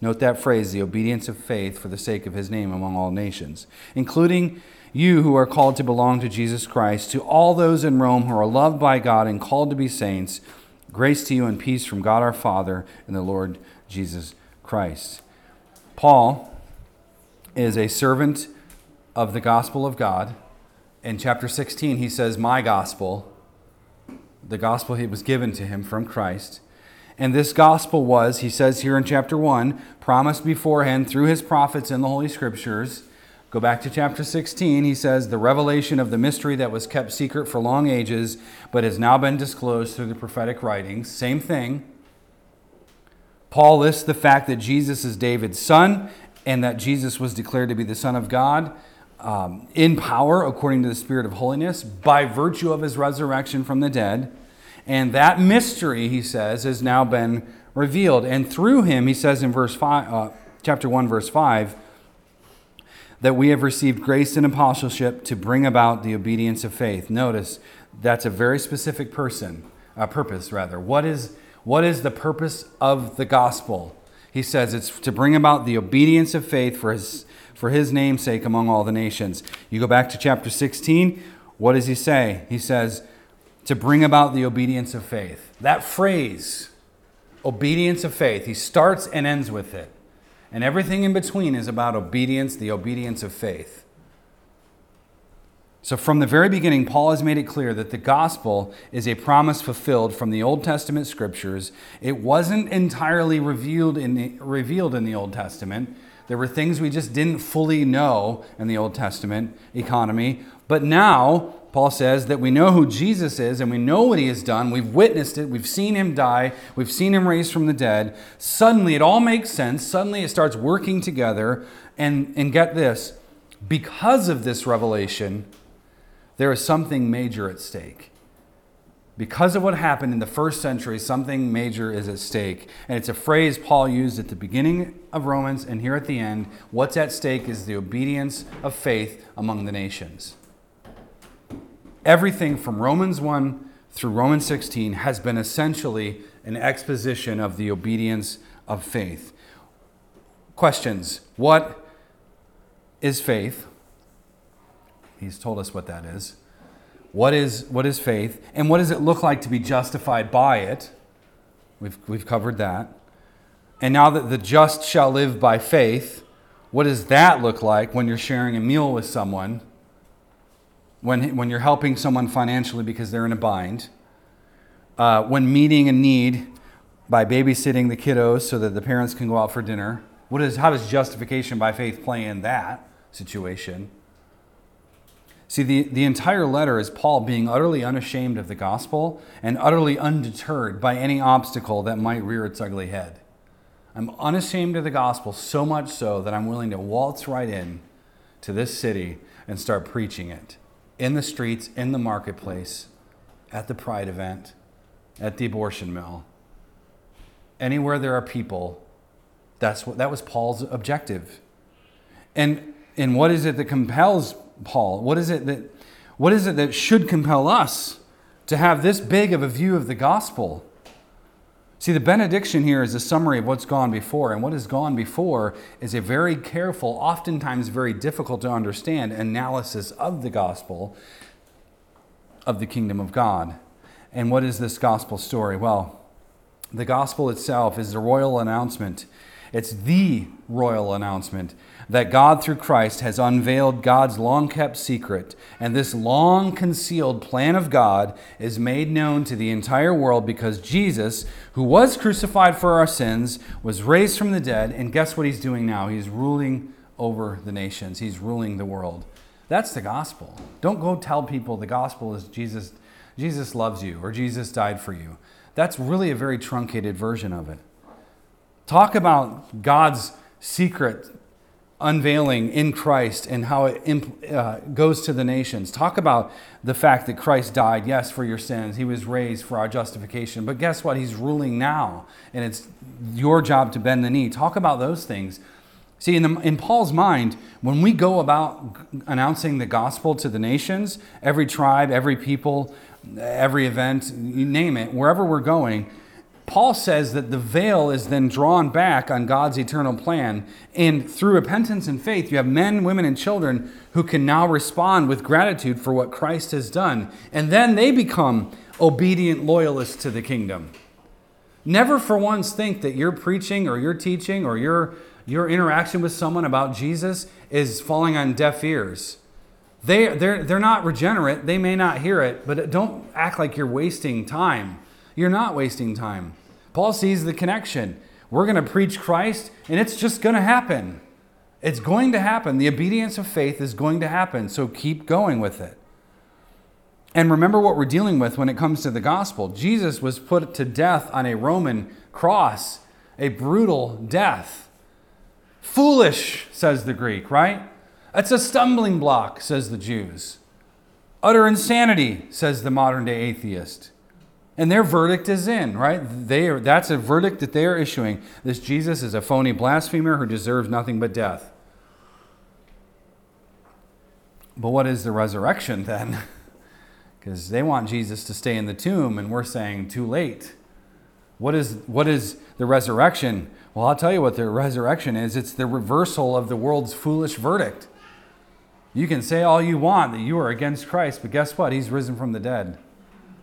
Note 0.00 0.18
that 0.20 0.40
phrase, 0.40 0.72
the 0.72 0.82
obedience 0.82 1.28
of 1.28 1.36
faith 1.36 1.78
for 1.78 1.88
the 1.88 1.98
sake 1.98 2.26
of 2.26 2.32
his 2.32 2.50
name 2.50 2.72
among 2.72 2.96
all 2.96 3.10
nations, 3.10 3.66
including 3.94 4.62
you 4.92 5.22
who 5.22 5.34
are 5.36 5.46
called 5.46 5.76
to 5.76 5.84
belong 5.84 6.20
to 6.20 6.28
Jesus 6.28 6.66
Christ, 6.66 7.10
to 7.12 7.20
all 7.20 7.54
those 7.54 7.84
in 7.84 8.00
Rome 8.00 8.24
who 8.24 8.34
are 8.34 8.46
loved 8.46 8.80
by 8.80 8.98
God 8.98 9.26
and 9.26 9.40
called 9.40 9.70
to 9.70 9.76
be 9.76 9.88
saints, 9.88 10.40
grace 10.90 11.22
to 11.24 11.34
you 11.34 11.46
and 11.46 11.60
peace 11.60 11.84
from 11.84 12.02
God 12.02 12.22
our 12.22 12.32
Father 12.32 12.86
and 13.06 13.14
the 13.14 13.22
Lord 13.22 13.58
Jesus 13.88 14.34
Christ. 14.62 15.22
Paul 15.96 16.56
is 17.54 17.76
a 17.76 17.88
servant 17.88 18.48
of 19.14 19.32
the 19.32 19.40
gospel 19.40 19.86
of 19.86 19.96
God. 19.96 20.34
In 21.02 21.18
chapter 21.18 21.46
16, 21.46 21.98
he 21.98 22.08
says, 22.08 22.38
My 22.38 22.62
gospel, 22.62 23.30
the 24.46 24.58
gospel 24.58 24.94
he 24.96 25.06
was 25.06 25.22
given 25.22 25.52
to 25.52 25.66
him 25.66 25.82
from 25.82 26.04
Christ. 26.04 26.60
And 27.20 27.34
this 27.34 27.52
gospel 27.52 28.06
was, 28.06 28.38
he 28.38 28.48
says 28.48 28.80
here 28.80 28.96
in 28.96 29.04
chapter 29.04 29.36
1, 29.36 29.78
promised 30.00 30.42
beforehand 30.42 31.06
through 31.06 31.26
his 31.26 31.42
prophets 31.42 31.90
in 31.90 32.00
the 32.00 32.08
Holy 32.08 32.28
Scriptures. 32.28 33.02
Go 33.50 33.60
back 33.60 33.82
to 33.82 33.90
chapter 33.90 34.24
16. 34.24 34.84
He 34.84 34.94
says, 34.94 35.28
The 35.28 35.36
revelation 35.36 36.00
of 36.00 36.10
the 36.10 36.16
mystery 36.16 36.56
that 36.56 36.70
was 36.70 36.86
kept 36.86 37.12
secret 37.12 37.46
for 37.46 37.60
long 37.60 37.90
ages, 37.90 38.38
but 38.72 38.84
has 38.84 38.98
now 38.98 39.18
been 39.18 39.36
disclosed 39.36 39.94
through 39.94 40.06
the 40.06 40.14
prophetic 40.14 40.62
writings. 40.62 41.10
Same 41.10 41.40
thing. 41.40 41.84
Paul 43.50 43.78
lists 43.78 44.02
the 44.02 44.14
fact 44.14 44.46
that 44.46 44.56
Jesus 44.56 45.04
is 45.04 45.16
David's 45.16 45.58
son 45.58 46.08
and 46.46 46.64
that 46.64 46.78
Jesus 46.78 47.20
was 47.20 47.34
declared 47.34 47.68
to 47.68 47.74
be 47.74 47.84
the 47.84 47.94
Son 47.94 48.16
of 48.16 48.30
God 48.30 48.72
um, 49.18 49.68
in 49.74 49.96
power 49.96 50.42
according 50.42 50.82
to 50.84 50.88
the 50.88 50.94
Spirit 50.94 51.26
of 51.26 51.34
holiness 51.34 51.84
by 51.84 52.24
virtue 52.24 52.72
of 52.72 52.80
his 52.80 52.96
resurrection 52.96 53.62
from 53.62 53.80
the 53.80 53.90
dead. 53.90 54.34
And 54.90 55.12
that 55.12 55.38
mystery, 55.38 56.08
he 56.08 56.20
says, 56.20 56.64
has 56.64 56.82
now 56.82 57.04
been 57.04 57.46
revealed. 57.76 58.24
And 58.24 58.50
through 58.50 58.82
him, 58.82 59.06
he 59.06 59.14
says 59.14 59.40
in 59.40 59.52
verse 59.52 59.72
five, 59.72 60.12
uh, 60.12 60.30
chapter 60.64 60.88
1, 60.88 61.06
verse 61.06 61.28
5, 61.28 61.76
that 63.20 63.36
we 63.36 63.50
have 63.50 63.62
received 63.62 64.02
grace 64.02 64.36
and 64.36 64.44
apostleship 64.44 65.22
to 65.26 65.36
bring 65.36 65.64
about 65.64 66.02
the 66.02 66.12
obedience 66.12 66.64
of 66.64 66.74
faith. 66.74 67.08
Notice 67.08 67.60
that's 68.02 68.26
a 68.26 68.30
very 68.30 68.58
specific 68.58 69.12
person, 69.12 69.62
uh, 69.96 70.08
purpose 70.08 70.50
rather. 70.50 70.80
What 70.80 71.04
is, 71.04 71.36
what 71.62 71.84
is 71.84 72.02
the 72.02 72.10
purpose 72.10 72.64
of 72.80 73.16
the 73.16 73.24
gospel? 73.24 73.94
He 74.32 74.42
says 74.42 74.74
it's 74.74 74.98
to 74.98 75.12
bring 75.12 75.36
about 75.36 75.66
the 75.66 75.78
obedience 75.78 76.34
of 76.34 76.44
faith 76.44 76.76
for 76.76 76.92
his, 76.92 77.26
for 77.54 77.70
his 77.70 77.92
name's 77.92 78.22
sake 78.22 78.44
among 78.44 78.68
all 78.68 78.82
the 78.82 78.90
nations. 78.90 79.44
You 79.70 79.78
go 79.78 79.86
back 79.86 80.08
to 80.08 80.18
chapter 80.18 80.50
16, 80.50 81.22
what 81.58 81.74
does 81.74 81.86
he 81.86 81.94
say? 81.94 82.44
He 82.48 82.58
says, 82.58 83.04
to 83.64 83.74
bring 83.74 84.02
about 84.04 84.34
the 84.34 84.44
obedience 84.44 84.94
of 84.94 85.04
faith. 85.04 85.56
That 85.60 85.82
phrase, 85.84 86.70
obedience 87.44 88.04
of 88.04 88.14
faith, 88.14 88.46
he 88.46 88.54
starts 88.54 89.06
and 89.08 89.26
ends 89.26 89.50
with 89.50 89.74
it. 89.74 89.92
And 90.52 90.64
everything 90.64 91.04
in 91.04 91.12
between 91.12 91.54
is 91.54 91.68
about 91.68 91.94
obedience, 91.94 92.56
the 92.56 92.70
obedience 92.70 93.22
of 93.22 93.32
faith. 93.32 93.84
So, 95.82 95.96
from 95.96 96.18
the 96.18 96.26
very 96.26 96.50
beginning, 96.50 96.84
Paul 96.84 97.10
has 97.10 97.22
made 97.22 97.38
it 97.38 97.44
clear 97.44 97.72
that 97.72 97.90
the 97.90 97.96
gospel 97.96 98.74
is 98.92 99.08
a 99.08 99.14
promise 99.14 99.62
fulfilled 99.62 100.14
from 100.14 100.30
the 100.30 100.42
Old 100.42 100.62
Testament 100.62 101.06
scriptures. 101.06 101.72
It 102.02 102.18
wasn't 102.18 102.68
entirely 102.68 103.40
revealed 103.40 103.96
in 103.96 104.14
the, 104.14 104.34
revealed 104.40 104.94
in 104.94 105.04
the 105.04 105.14
Old 105.14 105.32
Testament. 105.32 105.96
There 106.26 106.36
were 106.36 106.46
things 106.46 106.80
we 106.80 106.90
just 106.90 107.14
didn't 107.14 107.38
fully 107.38 107.86
know 107.86 108.44
in 108.58 108.68
the 108.68 108.76
Old 108.76 108.94
Testament 108.94 109.58
economy. 109.74 110.44
But 110.68 110.82
now, 110.82 111.54
Paul 111.72 111.90
says 111.90 112.26
that 112.26 112.40
we 112.40 112.50
know 112.50 112.72
who 112.72 112.86
Jesus 112.86 113.38
is 113.38 113.60
and 113.60 113.70
we 113.70 113.78
know 113.78 114.02
what 114.02 114.18
he 114.18 114.26
has 114.26 114.42
done. 114.42 114.70
We've 114.70 114.92
witnessed 114.92 115.38
it. 115.38 115.48
We've 115.48 115.68
seen 115.68 115.94
him 115.94 116.14
die. 116.14 116.52
We've 116.74 116.90
seen 116.90 117.14
him 117.14 117.28
raised 117.28 117.52
from 117.52 117.66
the 117.66 117.72
dead. 117.72 118.16
Suddenly, 118.38 118.96
it 118.96 119.02
all 119.02 119.20
makes 119.20 119.50
sense. 119.50 119.86
Suddenly, 119.86 120.24
it 120.24 120.30
starts 120.30 120.56
working 120.56 121.00
together. 121.00 121.64
And, 121.96 122.32
and 122.34 122.52
get 122.52 122.74
this 122.74 123.18
because 123.66 124.28
of 124.28 124.42
this 124.42 124.66
revelation, 124.66 125.44
there 126.38 126.50
is 126.50 126.64
something 126.64 127.10
major 127.10 127.48
at 127.48 127.60
stake. 127.60 128.10
Because 129.16 129.54
of 129.54 129.62
what 129.62 129.74
happened 129.74 130.14
in 130.14 130.18
the 130.18 130.26
first 130.26 130.62
century, 130.62 130.98
something 130.98 131.52
major 131.52 131.92
is 131.92 132.08
at 132.08 132.18
stake. 132.18 132.68
And 132.88 132.96
it's 132.96 133.10
a 133.10 133.14
phrase 133.14 133.58
Paul 133.58 133.86
used 133.86 134.18
at 134.18 134.28
the 134.28 134.34
beginning 134.34 134.98
of 135.12 135.26
Romans 135.26 135.64
and 135.64 135.82
here 135.82 135.94
at 135.94 136.06
the 136.06 136.18
end. 136.18 136.46
What's 136.70 136.96
at 136.96 137.12
stake 137.12 137.48
is 137.48 137.66
the 137.66 137.76
obedience 137.76 138.46
of 138.62 138.74
faith 138.74 139.26
among 139.36 139.66
the 139.66 139.72
nations 139.72 140.36
everything 142.04 142.56
from 142.56 142.80
Romans 142.80 143.20
1 143.20 143.70
through 143.90 144.10
Romans 144.10 144.46
16 144.46 144.94
has 144.94 145.20
been 145.20 145.36
essentially 145.36 146.20
an 146.44 146.56
exposition 146.56 147.40
of 147.40 147.56
the 147.56 147.70
obedience 147.70 148.38
of 148.66 148.84
faith. 148.84 149.32
Questions 150.56 151.20
What 151.36 151.86
is 153.00 153.20
faith? 153.20 153.66
He's 155.18 155.38
told 155.38 155.58
us 155.58 155.74
what 155.74 155.86
that 155.86 156.04
is. 156.04 156.36
What 157.12 157.34
is, 157.34 157.64
what 157.64 157.84
is 157.86 157.98
faith? 157.98 158.42
And 158.54 158.70
what 158.70 158.78
does 158.78 158.90
it 158.90 159.00
look 159.00 159.22
like 159.22 159.40
to 159.42 159.48
be 159.48 159.58
justified 159.58 160.30
by 160.30 160.58
it? 160.58 160.90
We've, 161.80 161.98
we've 162.06 162.24
covered 162.24 162.56
that. 162.58 162.88
And 163.80 163.92
now 163.92 164.10
that 164.10 164.30
the 164.30 164.38
just 164.38 164.84
shall 164.84 165.10
live 165.10 165.40
by 165.40 165.58
faith, 165.58 166.24
what 166.70 166.84
does 166.84 167.06
that 167.06 167.42
look 167.42 167.62
like 167.62 167.94
when 167.94 168.06
you're 168.06 168.18
sharing 168.18 168.56
a 168.56 168.60
meal 168.60 168.92
with 168.92 169.06
someone? 169.06 169.60
When, 171.00 171.36
when 171.36 171.48
you're 171.48 171.60
helping 171.60 171.96
someone 171.96 172.28
financially 172.28 172.84
because 172.84 173.10
they're 173.10 173.24
in 173.24 173.32
a 173.32 173.36
bind? 173.36 173.88
Uh, 174.98 175.22
when 175.22 175.50
meeting 175.50 175.88
a 175.88 175.92
need 175.92 176.46
by 177.08 177.24
babysitting 177.24 177.88
the 177.88 177.96
kiddos 177.96 178.42
so 178.42 178.58
that 178.58 178.70
the 178.70 178.82
parents 178.82 179.14
can 179.14 179.28
go 179.28 179.38
out 179.38 179.50
for 179.50 179.62
dinner? 179.62 180.02
What 180.28 180.42
is, 180.42 180.56
how 180.56 180.70
does 180.70 180.88
justification 180.88 181.58
by 181.58 181.72
faith 181.72 182.04
play 182.04 182.24
in 182.24 182.42
that 182.42 182.86
situation? 183.10 183.90
See, 185.48 185.64
the, 185.64 185.82
the 185.82 186.04
entire 186.04 186.46
letter 186.46 186.78
is 186.78 186.90
Paul 186.90 187.22
being 187.22 187.48
utterly 187.48 187.82
unashamed 187.82 188.38
of 188.38 188.46
the 188.46 188.54
gospel 188.54 189.20
and 189.42 189.58
utterly 189.58 189.98
undeterred 189.98 190.80
by 190.80 190.96
any 190.96 191.20
obstacle 191.20 191.82
that 191.82 191.98
might 191.98 192.22
rear 192.22 192.46
its 192.46 192.60
ugly 192.60 192.86
head. 192.88 193.18
I'm 193.96 194.10
unashamed 194.10 194.76
of 194.76 194.84
the 194.84 194.90
gospel 194.90 195.32
so 195.32 195.66
much 195.66 195.90
so 195.90 196.22
that 196.22 196.32
I'm 196.32 196.46
willing 196.46 196.70
to 196.70 196.78
waltz 196.78 197.26
right 197.26 197.48
in 197.48 197.80
to 198.42 198.52
this 198.52 198.78
city 198.78 199.18
and 199.48 199.58
start 199.58 199.84
preaching 199.84 200.30
it 200.30 200.56
in 201.00 201.14
the 201.14 201.22
streets, 201.22 201.70
in 201.76 201.92
the 201.92 201.98
marketplace, 201.98 202.86
at 203.50 203.66
the 203.68 203.74
pride 203.74 204.06
event, 204.06 204.52
at 205.18 205.38
the 205.38 205.46
abortion 205.46 205.92
mill. 205.92 206.24
Anywhere 207.58 207.98
there 207.98 208.14
are 208.14 208.22
people, 208.22 208.86
that's 209.58 209.86
what 209.86 209.96
that 209.98 210.10
was 210.10 210.20
Paul's 210.22 210.62
objective. 210.62 211.40
And 212.36 212.74
and 212.96 213.16
what 213.16 213.30
is 213.30 213.46
it 213.46 213.56
that 213.56 213.64
compels 213.64 214.34
Paul? 214.62 215.02
What 215.02 215.16
is 215.16 215.30
it 215.30 215.46
that 215.46 215.74
what 216.18 216.34
is 216.34 216.46
it 216.46 216.56
that 216.56 216.74
should 216.74 217.08
compel 217.08 217.48
us 217.48 218.00
to 218.46 218.58
have 218.58 218.82
this 218.82 219.00
big 219.00 219.32
of 219.32 219.42
a 219.42 219.48
view 219.48 219.76
of 219.76 219.86
the 219.86 219.94
gospel? 219.94 220.64
See, 221.80 221.92
the 221.92 221.98
benediction 221.98 222.62
here 222.62 222.82
is 222.82 222.94
a 222.94 223.00
summary 223.00 223.38
of 223.38 223.46
what's 223.46 223.64
gone 223.64 223.90
before, 223.90 224.34
and 224.34 224.42
what 224.42 224.52
has 224.52 224.66
gone 224.66 224.94
before 224.94 225.54
is 225.80 225.94
a 225.94 226.02
very 226.02 226.36
careful, 226.36 226.90
oftentimes 227.00 227.68
very 227.68 227.94
difficult 227.94 228.42
to 228.42 228.50
understand 228.50 229.12
analysis 229.12 229.90
of 229.92 230.22
the 230.22 230.28
gospel 230.28 230.94
of 232.44 232.60
the 232.60 232.66
kingdom 232.66 233.00
of 233.00 233.12
God. 233.12 233.54
And 234.12 234.30
what 234.30 234.44
is 234.44 234.58
this 234.58 234.76
gospel 234.76 235.16
story? 235.16 235.56
Well, 235.56 235.98
the 236.70 236.84
gospel 236.84 237.30
itself 237.30 237.78
is 237.78 237.92
the 237.92 237.98
royal 237.98 238.38
announcement. 238.38 239.06
It's 239.52 239.72
the 239.72 240.26
royal 240.48 240.94
announcement 240.94 241.54
that 241.88 242.10
God, 242.10 242.42
through 242.42 242.56
Christ, 242.56 243.00
has 243.00 243.18
unveiled 243.18 243.82
God's 243.82 244.18
long 244.18 244.48
kept 244.48 244.76
secret, 244.76 245.34
and 245.58 245.74
this 245.74 245.92
long 245.92 246.54
concealed 246.54 247.20
plan 247.20 247.56
of 247.56 247.68
God 247.68 248.16
is 248.38 248.58
made 248.58 248.90
known 248.90 249.24
to 249.24 249.34
the 249.34 249.50
entire 249.50 249.92
world 249.92 250.24
because 250.24 250.60
Jesus, 250.60 251.24
who 251.54 251.64
was 251.64 251.96
crucified 251.96 252.56
for 252.56 252.74
our 252.74 252.86
sins, 252.86 253.40
was 253.62 253.82
raised 253.82 254.18
from 254.18 254.30
the 254.30 254.40
dead, 254.40 254.70
and 254.70 254.92
guess 254.92 255.16
what 255.16 255.26
he's 255.26 255.40
doing 255.40 255.66
now? 255.66 255.88
He's 255.88 256.08
ruling 256.08 256.72
over 256.96 257.40
the 257.44 257.52
nations, 257.52 257.98
he's 257.98 258.18
ruling 258.18 258.56
the 258.56 258.64
world. 258.64 259.04
That's 259.48 259.72
the 259.72 259.80
gospel. 259.80 260.38
Don't 260.60 260.78
go 260.78 260.94
tell 260.94 261.24
people 261.24 261.56
the 261.56 261.66
gospel 261.66 262.14
is 262.14 262.24
Jesus, 262.24 262.72
Jesus 263.18 263.54
loves 263.56 263.82
you 263.82 263.98
or 264.00 264.12
Jesus 264.12 264.52
died 264.52 264.80
for 264.80 264.92
you. 264.92 265.18
That's 265.56 265.80
really 265.80 266.12
a 266.12 266.14
very 266.14 266.38
truncated 266.38 266.96
version 266.96 267.32
of 267.32 267.48
it. 267.48 267.58
Talk 268.70 268.94
about 268.94 269.62
God's 269.62 270.12
secret 270.38 271.08
unveiling 271.80 272.52
in 272.52 272.70
Christ 272.70 273.26
and 273.26 273.46
how 273.46 273.66
it 273.66 274.30
uh, 274.32 274.60
goes 274.60 275.04
to 275.06 275.12
the 275.12 275.24
nations. 275.24 275.72
Talk 275.72 275.98
about 275.98 276.30
the 276.62 276.72
fact 276.72 277.06
that 277.06 277.18
Christ 277.18 277.52
died, 277.52 277.84
yes, 277.84 278.12
for 278.12 278.24
your 278.24 278.38
sins. 278.38 278.76
He 278.76 278.84
was 278.84 279.06
raised 279.06 279.44
for 279.44 279.58
our 279.58 279.66
justification. 279.66 280.44
But 280.44 280.58
guess 280.58 280.84
what? 280.84 280.96
He's 280.96 281.16
ruling 281.16 281.58
now, 281.58 282.06
and 282.32 282.44
it's 282.44 282.68
your 283.12 283.42
job 283.42 283.72
to 283.72 283.80
bend 283.80 284.04
the 284.04 284.10
knee. 284.10 284.28
Talk 284.28 284.54
about 284.54 284.78
those 284.78 285.04
things. 285.04 285.40
See, 285.98 286.14
in, 286.14 286.22
the, 286.22 286.38
in 286.38 286.56
Paul's 286.56 286.92
mind, 286.92 287.36
when 287.62 287.82
we 287.82 287.92
go 287.92 288.20
about 288.20 288.86
announcing 289.08 289.58
the 289.58 289.66
gospel 289.66 290.14
to 290.14 290.28
the 290.28 290.38
nations, 290.38 291.00
every 291.24 291.44
tribe, 291.44 291.90
every 291.90 292.14
people, 292.14 292.72
every 293.18 293.66
event, 293.66 294.12
you 294.16 294.46
name 294.46 294.76
it, 294.76 294.94
wherever 294.94 295.24
we're 295.24 295.40
going, 295.40 295.90
Paul 296.50 296.74
says 296.74 297.12
that 297.12 297.30
the 297.30 297.38
veil 297.38 297.90
is 297.90 298.08
then 298.08 298.26
drawn 298.26 298.70
back 298.70 299.08
on 299.08 299.24
God's 299.24 299.56
eternal 299.56 299.94
plan. 299.94 300.44
And 300.74 301.08
through 301.08 301.34
repentance 301.34 301.86
and 301.86 302.02
faith, 302.02 302.32
you 302.32 302.38
have 302.38 302.46
men, 302.46 302.82
women, 302.82 303.04
and 303.04 303.16
children 303.16 303.72
who 303.92 304.02
can 304.02 304.26
now 304.26 304.48
respond 304.48 305.08
with 305.08 305.22
gratitude 305.22 305.80
for 305.80 305.94
what 305.94 306.10
Christ 306.10 306.50
has 306.50 306.68
done. 306.68 307.08
And 307.32 307.50
then 307.50 307.76
they 307.76 307.92
become 307.92 308.50
obedient 308.80 309.44
loyalists 309.44 310.02
to 310.02 310.10
the 310.10 310.22
kingdom. 310.22 310.72
Never 311.64 312.00
for 312.00 312.18
once 312.18 312.52
think 312.52 312.82
that 312.82 312.96
your 312.96 313.12
preaching 313.12 313.68
or 313.68 313.78
your 313.78 313.94
teaching 313.94 314.44
or 314.44 314.56
your, 314.56 314.94
your 315.26 315.48
interaction 315.48 316.00
with 316.00 316.10
someone 316.10 316.44
about 316.44 316.74
Jesus 316.74 317.28
is 317.50 317.80
falling 317.80 318.16
on 318.16 318.32
deaf 318.32 318.64
ears. 318.64 319.18
They, 319.84 320.08
they're, 320.08 320.42
they're 320.42 320.58
not 320.58 320.84
regenerate. 320.84 321.46
They 321.46 321.58
may 321.58 321.76
not 321.76 321.98
hear 321.98 322.20
it, 322.22 322.44
but 322.44 322.72
don't 322.72 323.04
act 323.14 323.38
like 323.38 323.56
you're 323.56 323.68
wasting 323.68 324.26
time. 324.26 324.80
You're 325.14 325.30
not 325.30 325.54
wasting 325.54 325.94
time. 325.94 326.34
Paul 326.72 326.92
sees 326.92 327.24
the 327.24 327.34
connection. 327.34 328.00
We're 328.30 328.46
going 328.46 328.56
to 328.56 328.70
preach 328.70 329.00
Christ, 329.00 329.50
and 329.68 329.80
it's 329.80 329.96
just 329.96 330.22
going 330.22 330.34
to 330.34 330.40
happen. 330.40 331.00
It's 331.62 331.80
going 331.80 332.12
to 332.12 332.20
happen. 332.20 332.58
The 332.58 332.68
obedience 332.68 333.18
of 333.18 333.26
faith 333.26 333.60
is 333.60 333.74
going 333.74 334.00
to 334.00 334.08
happen, 334.08 334.48
so 334.48 334.68
keep 334.68 335.06
going 335.06 335.40
with 335.40 335.60
it. 335.60 335.76
And 337.14 337.30
remember 337.30 337.58
what 337.58 337.76
we're 337.76 337.84
dealing 337.84 338.18
with 338.18 338.38
when 338.38 338.48
it 338.48 338.56
comes 338.56 338.82
to 338.82 338.90
the 338.90 339.00
gospel. 339.00 339.48
Jesus 339.48 340.00
was 340.00 340.18
put 340.18 340.54
to 340.54 340.64
death 340.64 341.10
on 341.12 341.26
a 341.26 341.34
Roman 341.34 341.94
cross, 342.12 342.80
a 343.18 343.28
brutal 343.28 343.96
death. 343.96 344.68
Foolish, 345.60 346.46
says 346.52 346.84
the 346.84 346.94
Greek, 346.94 347.30
right? 347.30 347.62
It's 348.14 348.30
a 348.30 348.38
stumbling 348.38 348.98
block, 348.98 349.40
says 349.40 349.70
the 349.70 349.76
Jews. 349.76 350.38
Utter 351.22 351.46
insanity, 351.46 352.26
says 352.30 352.62
the 352.62 352.70
modern 352.70 353.04
day 353.04 353.20
atheist. 353.22 353.90
And 354.56 354.70
their 354.70 354.82
verdict 354.82 355.28
is 355.28 355.48
in, 355.48 355.76
right? 355.76 356.00
They 356.02 356.48
are, 356.48 356.60
that's 356.60 356.90
a 356.90 356.98
verdict 356.98 357.40
that 357.40 357.52
they 357.52 357.64
are 357.66 357.76
issuing. 357.76 358.22
This 358.44 358.58
Jesus 358.58 359.02
is 359.02 359.14
a 359.14 359.22
phony 359.22 359.52
blasphemer 359.52 360.16
who 360.16 360.26
deserves 360.26 360.68
nothing 360.68 361.00
but 361.00 361.14
death. 361.14 361.52
But 364.56 364.70
what 364.70 364.86
is 364.86 365.04
the 365.04 365.12
resurrection 365.12 365.84
then? 365.86 366.18
Because 367.18 367.50
they 367.50 367.62
want 367.62 367.88
Jesus 367.88 368.24
to 368.24 368.34
stay 368.34 368.56
in 368.56 368.66
the 368.66 368.74
tomb, 368.74 369.18
and 369.18 369.30
we're 369.30 369.44
saying 369.44 369.88
too 369.88 370.06
late. 370.06 370.54
What 371.38 371.54
is, 371.54 371.78
what 371.86 372.06
is 372.06 372.36
the 372.58 372.66
resurrection? 372.66 373.50
Well, 373.72 373.86
I'll 373.86 373.96
tell 373.96 374.12
you 374.12 374.20
what 374.20 374.36
the 374.36 374.48
resurrection 374.48 375.16
is 375.16 375.36
it's 375.36 375.52
the 375.52 375.66
reversal 375.66 376.36
of 376.36 376.48
the 376.48 376.56
world's 376.56 376.92
foolish 376.92 377.36
verdict. 377.36 377.88
You 378.92 379.06
can 379.06 379.22
say 379.22 379.42
all 379.42 379.62
you 379.62 379.78
want 379.78 380.12
that 380.12 380.20
you 380.20 380.38
are 380.38 380.48
against 380.48 380.88
Christ, 380.88 381.22
but 381.22 381.30
guess 381.30 381.56
what? 381.56 381.72
He's 381.72 381.88
risen 381.90 382.16
from 382.16 382.32
the 382.32 382.40
dead. 382.40 382.78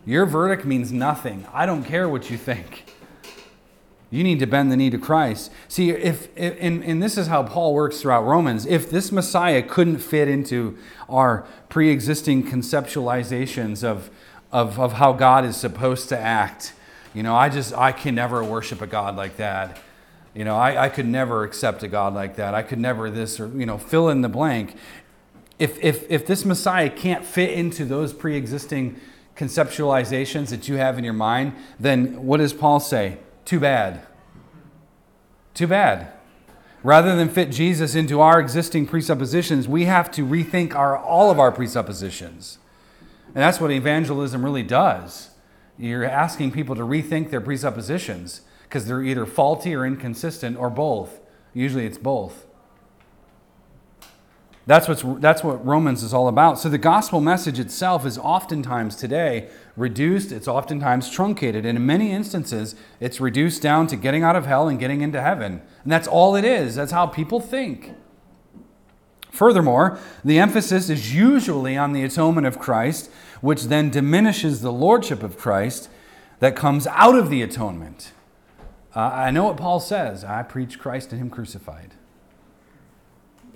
Your 0.08 0.24
verdict 0.24 0.64
means 0.64 0.90
nothing. 0.90 1.46
I 1.52 1.66
don't 1.66 1.84
care 1.84 2.08
what 2.08 2.30
you 2.30 2.38
think. 2.38 2.90
You 4.10 4.24
need 4.24 4.38
to 4.38 4.46
bend 4.46 4.72
the 4.72 4.76
knee 4.78 4.88
to 4.88 4.96
Christ. 4.96 5.52
See, 5.68 5.90
if, 5.90 6.30
and, 6.34 6.82
and 6.82 7.02
this 7.02 7.18
is 7.18 7.26
how 7.26 7.42
Paul 7.42 7.74
works 7.74 8.00
throughout 8.00 8.22
Romans. 8.22 8.64
If 8.64 8.88
this 8.88 9.12
Messiah 9.12 9.62
couldn't 9.62 9.98
fit 9.98 10.26
into 10.26 10.78
our 11.10 11.46
pre-existing 11.68 12.44
conceptualizations 12.44 13.84
of, 13.84 14.08
of, 14.50 14.80
of 14.80 14.94
how 14.94 15.12
God 15.12 15.44
is 15.44 15.58
supposed 15.58 16.08
to 16.08 16.18
act, 16.18 16.72
you 17.12 17.22
know, 17.22 17.36
I 17.36 17.50
just 17.50 17.74
I 17.74 17.92
can 17.92 18.14
never 18.14 18.42
worship 18.42 18.80
a 18.80 18.86
God 18.86 19.14
like 19.14 19.36
that. 19.36 19.78
You 20.32 20.46
know, 20.46 20.56
I, 20.56 20.84
I 20.84 20.88
could 20.88 21.06
never 21.06 21.44
accept 21.44 21.82
a 21.82 21.88
God 21.88 22.14
like 22.14 22.36
that. 22.36 22.54
I 22.54 22.62
could 22.62 22.78
never 22.78 23.10
this 23.10 23.38
or 23.38 23.48
you 23.48 23.66
know, 23.66 23.76
fill 23.76 24.08
in 24.08 24.22
the 24.22 24.30
blank. 24.30 24.74
If 25.58 25.78
if 25.84 26.10
if 26.10 26.26
this 26.26 26.46
Messiah 26.46 26.88
can't 26.88 27.26
fit 27.26 27.50
into 27.50 27.84
those 27.84 28.14
pre-existing 28.14 28.98
conceptualizations 29.38 30.48
that 30.48 30.68
you 30.68 30.74
have 30.76 30.98
in 30.98 31.04
your 31.04 31.12
mind, 31.12 31.54
then 31.78 32.26
what 32.26 32.38
does 32.38 32.52
Paul 32.52 32.80
say? 32.80 33.18
Too 33.44 33.60
bad. 33.60 34.02
Too 35.54 35.68
bad. 35.68 36.12
Rather 36.82 37.16
than 37.16 37.28
fit 37.28 37.50
Jesus 37.50 37.94
into 37.94 38.20
our 38.20 38.40
existing 38.40 38.86
presuppositions, 38.86 39.68
we 39.68 39.84
have 39.84 40.10
to 40.12 40.26
rethink 40.26 40.74
our, 40.74 40.96
all 40.96 41.30
of 41.30 41.38
our 41.38 41.52
presuppositions. 41.52 42.58
And 43.26 43.36
that's 43.36 43.60
what 43.60 43.70
evangelism 43.70 44.44
really 44.44 44.62
does. 44.62 45.30
You're 45.78 46.04
asking 46.04 46.52
people 46.52 46.74
to 46.74 46.82
rethink 46.82 47.30
their 47.30 47.40
presuppositions 47.40 48.42
because 48.64 48.86
they're 48.86 49.02
either 49.02 49.24
faulty 49.24 49.74
or 49.74 49.86
inconsistent 49.86 50.56
or 50.56 50.70
both. 50.70 51.20
Usually 51.54 51.86
it's 51.86 51.98
both. 51.98 52.47
That's, 54.68 54.86
what's, 54.86 55.02
that's 55.22 55.42
what 55.42 55.64
Romans 55.64 56.02
is 56.02 56.12
all 56.12 56.28
about. 56.28 56.58
So 56.58 56.68
the 56.68 56.76
gospel 56.76 57.22
message 57.22 57.58
itself 57.58 58.04
is 58.04 58.18
oftentimes 58.18 58.96
today 58.96 59.48
reduced, 59.78 60.30
it's 60.30 60.46
oftentimes 60.46 61.08
truncated. 61.08 61.64
And 61.64 61.78
in 61.78 61.86
many 61.86 62.12
instances, 62.12 62.74
it's 63.00 63.18
reduced 63.18 63.62
down 63.62 63.86
to 63.86 63.96
getting 63.96 64.22
out 64.22 64.36
of 64.36 64.44
hell 64.44 64.68
and 64.68 64.78
getting 64.78 65.00
into 65.00 65.22
heaven. 65.22 65.62
And 65.84 65.90
that's 65.90 66.06
all 66.06 66.36
it 66.36 66.44
is. 66.44 66.74
That's 66.74 66.92
how 66.92 67.06
people 67.06 67.40
think. 67.40 67.94
Furthermore, 69.30 69.98
the 70.22 70.38
emphasis 70.38 70.90
is 70.90 71.14
usually 71.14 71.74
on 71.74 71.94
the 71.94 72.04
atonement 72.04 72.46
of 72.46 72.58
Christ, 72.58 73.10
which 73.40 73.64
then 73.64 73.88
diminishes 73.88 74.60
the 74.60 74.72
lordship 74.72 75.22
of 75.22 75.38
Christ 75.38 75.88
that 76.40 76.54
comes 76.54 76.86
out 76.88 77.16
of 77.16 77.30
the 77.30 77.40
atonement. 77.40 78.12
Uh, 78.94 79.00
I 79.00 79.30
know 79.30 79.44
what 79.44 79.56
Paul 79.56 79.80
says 79.80 80.24
I 80.24 80.42
preach 80.42 80.78
Christ 80.78 81.10
and 81.12 81.22
Him 81.22 81.30
crucified. 81.30 81.94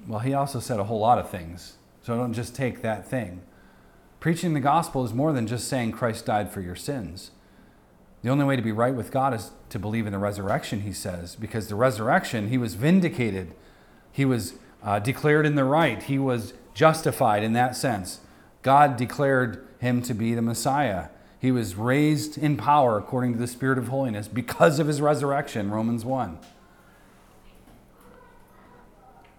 Well, 0.06 0.20
he 0.20 0.34
also 0.34 0.60
said 0.60 0.80
a 0.80 0.84
whole 0.84 1.00
lot 1.00 1.18
of 1.18 1.30
things. 1.30 1.74
So 2.02 2.16
don't 2.16 2.32
just 2.32 2.54
take 2.54 2.82
that 2.82 3.06
thing. 3.06 3.42
Preaching 4.20 4.54
the 4.54 4.60
gospel 4.60 5.04
is 5.04 5.12
more 5.12 5.32
than 5.32 5.46
just 5.46 5.68
saying 5.68 5.92
Christ 5.92 6.26
died 6.26 6.50
for 6.50 6.60
your 6.60 6.76
sins. 6.76 7.30
The 8.22 8.28
only 8.28 8.44
way 8.44 8.54
to 8.54 8.62
be 8.62 8.72
right 8.72 8.94
with 8.94 9.10
God 9.10 9.34
is 9.34 9.50
to 9.70 9.78
believe 9.78 10.06
in 10.06 10.12
the 10.12 10.18
resurrection, 10.18 10.82
he 10.82 10.92
says, 10.92 11.34
because 11.34 11.68
the 11.68 11.74
resurrection, 11.74 12.48
he 12.48 12.58
was 12.58 12.74
vindicated. 12.74 13.52
He 14.12 14.24
was 14.24 14.54
uh, 14.82 15.00
declared 15.00 15.44
in 15.44 15.56
the 15.56 15.64
right. 15.64 16.02
He 16.02 16.18
was 16.18 16.54
justified 16.74 17.42
in 17.42 17.52
that 17.54 17.76
sense. 17.76 18.20
God 18.62 18.96
declared 18.96 19.66
him 19.80 20.02
to 20.02 20.14
be 20.14 20.34
the 20.34 20.42
Messiah. 20.42 21.08
He 21.40 21.50
was 21.50 21.74
raised 21.74 22.38
in 22.38 22.56
power 22.56 22.96
according 22.96 23.32
to 23.32 23.38
the 23.40 23.48
Spirit 23.48 23.78
of 23.78 23.88
holiness 23.88 24.28
because 24.28 24.78
of 24.78 24.86
his 24.86 25.00
resurrection, 25.00 25.70
Romans 25.72 26.04
1. 26.04 26.38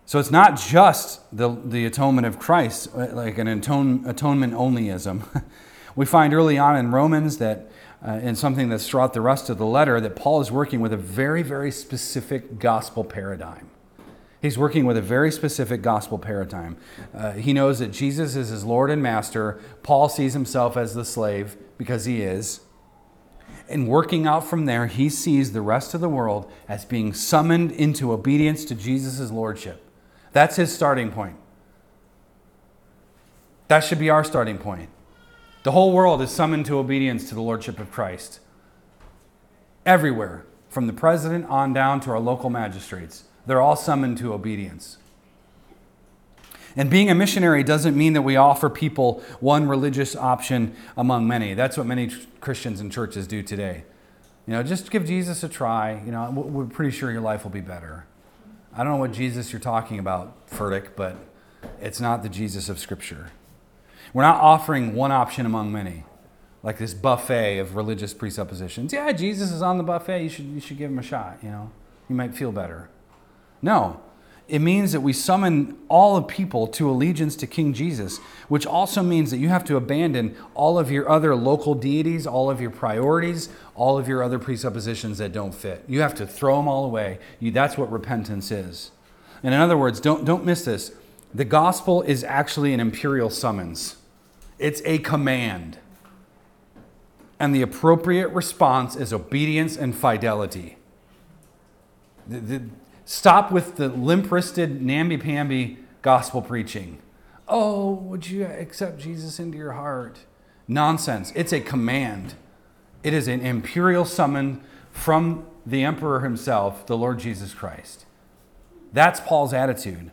So 0.05 0.19
it's 0.19 0.31
not 0.31 0.57
just 0.57 1.21
the, 1.35 1.49
the 1.49 1.85
atonement 1.85 2.27
of 2.27 2.37
Christ, 2.37 2.93
like 2.93 3.37
an 3.37 3.47
atone, 3.47 4.03
atonement 4.05 4.53
onlyism. 4.53 5.43
we 5.95 6.05
find 6.05 6.33
early 6.33 6.57
on 6.57 6.75
in 6.75 6.91
Romans 6.91 7.37
that, 7.37 7.71
uh, 8.05 8.19
and 8.21 8.37
something 8.37 8.69
that's 8.69 8.87
throughout 8.87 9.13
the 9.13 9.21
rest 9.21 9.49
of 9.49 9.57
the 9.57 9.65
letter, 9.65 10.01
that 10.01 10.15
Paul 10.15 10.41
is 10.41 10.51
working 10.51 10.81
with 10.81 10.91
a 10.91 10.97
very, 10.97 11.41
very 11.41 11.71
specific 11.71 12.59
gospel 12.59 13.03
paradigm. 13.03 13.69
He's 14.41 14.57
working 14.57 14.85
with 14.85 14.97
a 14.97 15.01
very 15.01 15.31
specific 15.31 15.81
gospel 15.81 16.19
paradigm. 16.19 16.75
Uh, 17.13 17.31
he 17.31 17.53
knows 17.53 17.79
that 17.79 17.93
Jesus 17.93 18.35
is 18.35 18.49
his 18.49 18.65
Lord 18.65 18.89
and 18.91 19.01
Master. 19.01 19.57
Paul 19.83 20.09
sees 20.09 20.33
himself 20.33 20.75
as 20.75 20.93
the 20.93 21.05
slave 21.05 21.55
because 21.77 22.03
he 22.03 22.21
is. 22.21 22.59
And 23.69 23.87
working 23.87 24.27
out 24.27 24.43
from 24.43 24.65
there, 24.65 24.87
he 24.87 25.07
sees 25.07 25.53
the 25.53 25.61
rest 25.61 25.93
of 25.93 26.01
the 26.01 26.09
world 26.09 26.51
as 26.67 26.83
being 26.83 27.13
summoned 27.13 27.71
into 27.71 28.11
obedience 28.11 28.65
to 28.65 28.75
Jesus' 28.75 29.31
Lordship. 29.31 29.81
That's 30.33 30.57
his 30.57 30.73
starting 30.73 31.11
point. 31.11 31.37
That 33.69 33.81
should 33.81 33.99
be 33.99 34.09
our 34.09 34.23
starting 34.23 34.57
point. 34.57 34.89
The 35.63 35.71
whole 35.71 35.93
world 35.93 36.21
is 36.21 36.29
summoned 36.29 36.65
to 36.65 36.77
obedience 36.77 37.29
to 37.29 37.35
the 37.35 37.41
Lordship 37.41 37.79
of 37.79 37.89
Christ. 37.89 38.39
Everywhere, 39.85 40.45
from 40.69 40.87
the 40.87 40.93
president 40.93 41.45
on 41.45 41.71
down 41.71 42.01
to 42.01 42.11
our 42.11 42.19
local 42.19 42.49
magistrates, 42.49 43.23
they're 43.45 43.61
all 43.61 43.75
summoned 43.75 44.17
to 44.17 44.33
obedience. 44.33 44.97
And 46.75 46.89
being 46.89 47.09
a 47.09 47.15
missionary 47.15 47.63
doesn't 47.63 47.95
mean 47.95 48.13
that 48.13 48.23
we 48.23 48.35
offer 48.35 48.69
people 48.69 49.23
one 49.39 49.67
religious 49.67 50.15
option 50.15 50.75
among 50.97 51.27
many. 51.27 51.53
That's 51.53 51.77
what 51.77 51.85
many 51.85 52.11
Christians 52.41 52.79
and 52.79 52.91
churches 52.91 53.27
do 53.27 53.43
today. 53.43 53.83
You 54.47 54.53
know, 54.53 54.63
just 54.63 54.89
give 54.89 55.05
Jesus 55.05 55.43
a 55.43 55.49
try. 55.49 56.01
You 56.03 56.11
know, 56.11 56.31
we're 56.31 56.65
pretty 56.65 56.91
sure 56.91 57.11
your 57.11 57.21
life 57.21 57.43
will 57.43 57.51
be 57.51 57.61
better. 57.61 58.05
I 58.75 58.83
don't 58.83 58.93
know 58.93 58.97
what 58.97 59.11
Jesus 59.11 59.53
you're 59.53 59.59
talking 59.59 59.99
about, 59.99 60.49
Furtick, 60.49 60.95
but 60.95 61.15
it's 61.79 61.99
not 61.99 62.23
the 62.23 62.29
Jesus 62.29 62.69
of 62.69 62.79
Scripture. 62.79 63.31
We're 64.13 64.23
not 64.23 64.41
offering 64.41 64.95
one 64.95 65.11
option 65.11 65.45
among 65.45 65.71
many, 65.71 66.05
like 66.63 66.79
this 66.79 66.93
buffet 66.93 67.59
of 67.59 67.75
religious 67.75 68.13
presuppositions. 68.15 68.91
Yeah, 68.91 69.11
Jesus 69.11 69.51
is 69.51 69.61
on 69.61 69.77
the 69.77 69.83
buffet. 69.83 70.23
You 70.23 70.29
should, 70.29 70.45
you 70.45 70.59
should 70.59 70.77
give 70.77 70.89
him 70.89 70.97
a 70.97 71.03
shot, 71.03 71.37
you 71.43 71.49
know. 71.49 71.71
You 72.09 72.15
might 72.15 72.33
feel 72.35 72.51
better. 72.51 72.89
No, 73.61 74.01
it 74.47 74.59
means 74.59 74.91
that 74.91 74.99
we 74.99 75.13
summon 75.13 75.77
all 75.87 76.17
of 76.17 76.27
people 76.27 76.67
to 76.67 76.89
allegiance 76.89 77.35
to 77.37 77.47
King 77.47 77.73
Jesus, 77.73 78.17
which 78.49 78.65
also 78.65 79.01
means 79.01 79.31
that 79.31 79.37
you 79.37 79.47
have 79.49 79.63
to 79.65 79.77
abandon 79.77 80.35
all 80.53 80.77
of 80.77 80.91
your 80.91 81.09
other 81.09 81.33
local 81.33 81.75
deities, 81.75 82.27
all 82.27 82.49
of 82.49 82.59
your 82.59 82.69
priorities, 82.69 83.49
all 83.73 83.97
of 83.97 84.07
your 84.07 84.21
other 84.21 84.37
presuppositions 84.37 85.17
that 85.17 85.31
don't 85.31 85.55
fit. 85.55 85.85
You 85.87 86.01
have 86.01 86.13
to 86.15 86.27
throw 86.27 86.57
them 86.57 86.67
all 86.67 86.83
away. 86.83 87.19
You, 87.39 87.51
that's 87.51 87.77
what 87.77 87.89
repentance 87.91 88.51
is. 88.51 88.91
And 89.41 89.53
in 89.53 89.61
other 89.61 89.77
words, 89.77 90.01
don't, 90.01 90.25
don't 90.25 90.45
miss 90.45 90.65
this. 90.65 90.91
The 91.33 91.45
gospel 91.45 92.01
is 92.01 92.23
actually 92.23 92.73
an 92.73 92.79
imperial 92.79 93.29
summons, 93.29 93.95
it's 94.59 94.81
a 94.85 94.97
command. 94.99 95.79
And 97.39 97.53
the 97.53 97.61
appropriate 97.61 98.29
response 98.29 98.95
is 98.95 99.11
obedience 99.11 99.75
and 99.75 99.93
fidelity. 99.93 100.77
The, 102.25 102.39
the, 102.39 102.63
Stop 103.05 103.51
with 103.51 103.75
the 103.75 103.89
limp 103.89 104.31
wristed, 104.31 104.81
namby 104.81 105.17
pamby 105.17 105.79
gospel 106.01 106.41
preaching. 106.41 106.99
Oh, 107.47 107.91
would 107.93 108.27
you 108.27 108.45
accept 108.45 108.99
Jesus 108.99 109.39
into 109.39 109.57
your 109.57 109.73
heart? 109.73 110.19
Nonsense. 110.67 111.31
It's 111.35 111.51
a 111.51 111.59
command, 111.59 112.35
it 113.03 113.13
is 113.13 113.27
an 113.27 113.41
imperial 113.41 114.05
summon 114.05 114.63
from 114.91 115.45
the 115.65 115.83
emperor 115.83 116.21
himself, 116.21 116.85
the 116.85 116.97
Lord 116.97 117.19
Jesus 117.19 117.53
Christ. 117.53 118.05
That's 118.93 119.19
Paul's 119.19 119.53
attitude. 119.53 120.11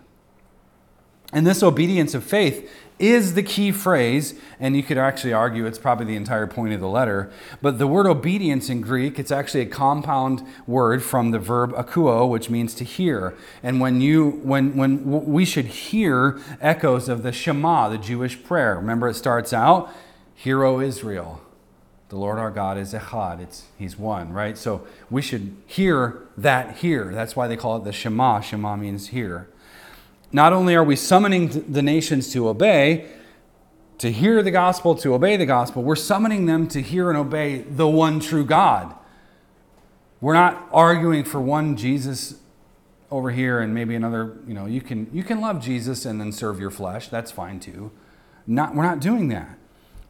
And 1.33 1.47
this 1.47 1.63
obedience 1.63 2.15
of 2.15 2.25
faith 2.25 2.71
is 3.01 3.35
the 3.35 3.43
key 3.43 3.73
phrase, 3.73 4.35
and 4.61 4.77
you 4.77 4.83
could 4.83 4.99
actually 4.99 5.33
argue 5.33 5.65
it's 5.65 5.79
probably 5.79 6.05
the 6.05 6.17
entire 6.17 6.47
point 6.47 6.75
of 6.75 6.81
the 6.81 6.89
letter. 6.89 7.33
But 7.63 7.79
the 7.79 7.87
word 7.87 8.07
obedience 8.07 8.69
in 8.69 8.83
Greek, 8.83 9.19
it's 9.19 9.33
actually 9.33 9.63
a 9.63 9.67
compound 9.67 10.43
word 10.67 11.03
from 11.03 11.31
the 11.31 11.39
verb 11.39 11.73
akouo, 11.73 12.29
which 12.29 12.51
means 12.51 12.75
to 12.75 12.85
hear. 12.85 13.35
And 13.63 13.81
when 13.81 14.01
you 14.01 14.41
when 14.43 14.77
when 14.77 15.27
we 15.27 15.45
should 15.45 15.67
hear 15.67 16.39
echoes 16.61 17.09
of 17.09 17.23
the 17.23 17.33
Shema, 17.33 17.89
the 17.89 17.99
Jewish 17.99 18.43
prayer. 18.43 18.77
Remember, 18.77 19.09
it 19.09 19.15
starts 19.15 19.53
out, 19.53 19.91
"Hear, 20.35 20.63
O 20.63 20.81
Israel." 20.81 21.41
The 22.11 22.17
Lord 22.17 22.39
our 22.39 22.51
God 22.51 22.77
is 22.77 22.93
Echad. 22.93 23.41
It's 23.41 23.67
He's 23.79 23.97
one, 23.97 24.33
right? 24.33 24.59
So 24.59 24.87
we 25.09 25.23
should 25.23 25.57
hear 25.67 26.19
that 26.37 26.79
here. 26.79 27.13
That's 27.15 27.37
why 27.37 27.47
they 27.47 27.57
call 27.57 27.77
it 27.77 27.85
the 27.85 27.93
Shema. 27.93 28.41
Shema 28.41 28.77
means 28.77 29.09
hear. 29.09 29.49
Not 30.33 30.53
only 30.53 30.75
are 30.75 30.85
we 30.85 30.97
summoning 30.97 31.73
the 31.73 31.83
nations 31.83 32.33
to 32.33 32.49
obey, 32.49 33.07
to 33.99 34.11
hear 34.11 34.43
the 34.43 34.51
gospel, 34.51 34.95
to 34.97 35.15
obey 35.15 35.37
the 35.37 35.47
gospel, 35.47 35.83
we're 35.83 35.97
summoning 35.97 36.47
them 36.47 36.69
to 36.69 36.81
hear 36.81 37.11
and 37.11 37.19
obey 37.19 37.59
the 37.59 37.89
one 37.89 38.21
true 38.21 38.45
God. 38.45 38.95
We're 40.21 40.35
not 40.35 40.69
arguing 40.73 41.25
for 41.25 41.41
one 41.41 41.77
Jesus 41.77 42.41
over 43.11 43.31
here 43.31 43.61
and 43.61 43.75
maybe 43.75 43.95
another, 43.95 44.37
you 44.47 44.55
know, 44.55 44.67
you 44.67 44.81
can 44.81 45.11
you 45.13 45.25
can 45.25 45.41
love 45.41 45.61
Jesus 45.61 46.07
and 46.07 46.21
then 46.21 46.31
serve 46.31 46.61
your 46.61 46.71
flesh. 46.71 47.09
That's 47.09 47.33
fine 47.33 47.59
too. 47.59 47.91
Not 48.47 48.75
we're 48.75 48.85
not 48.85 49.01
doing 49.01 49.29
that. 49.29 49.59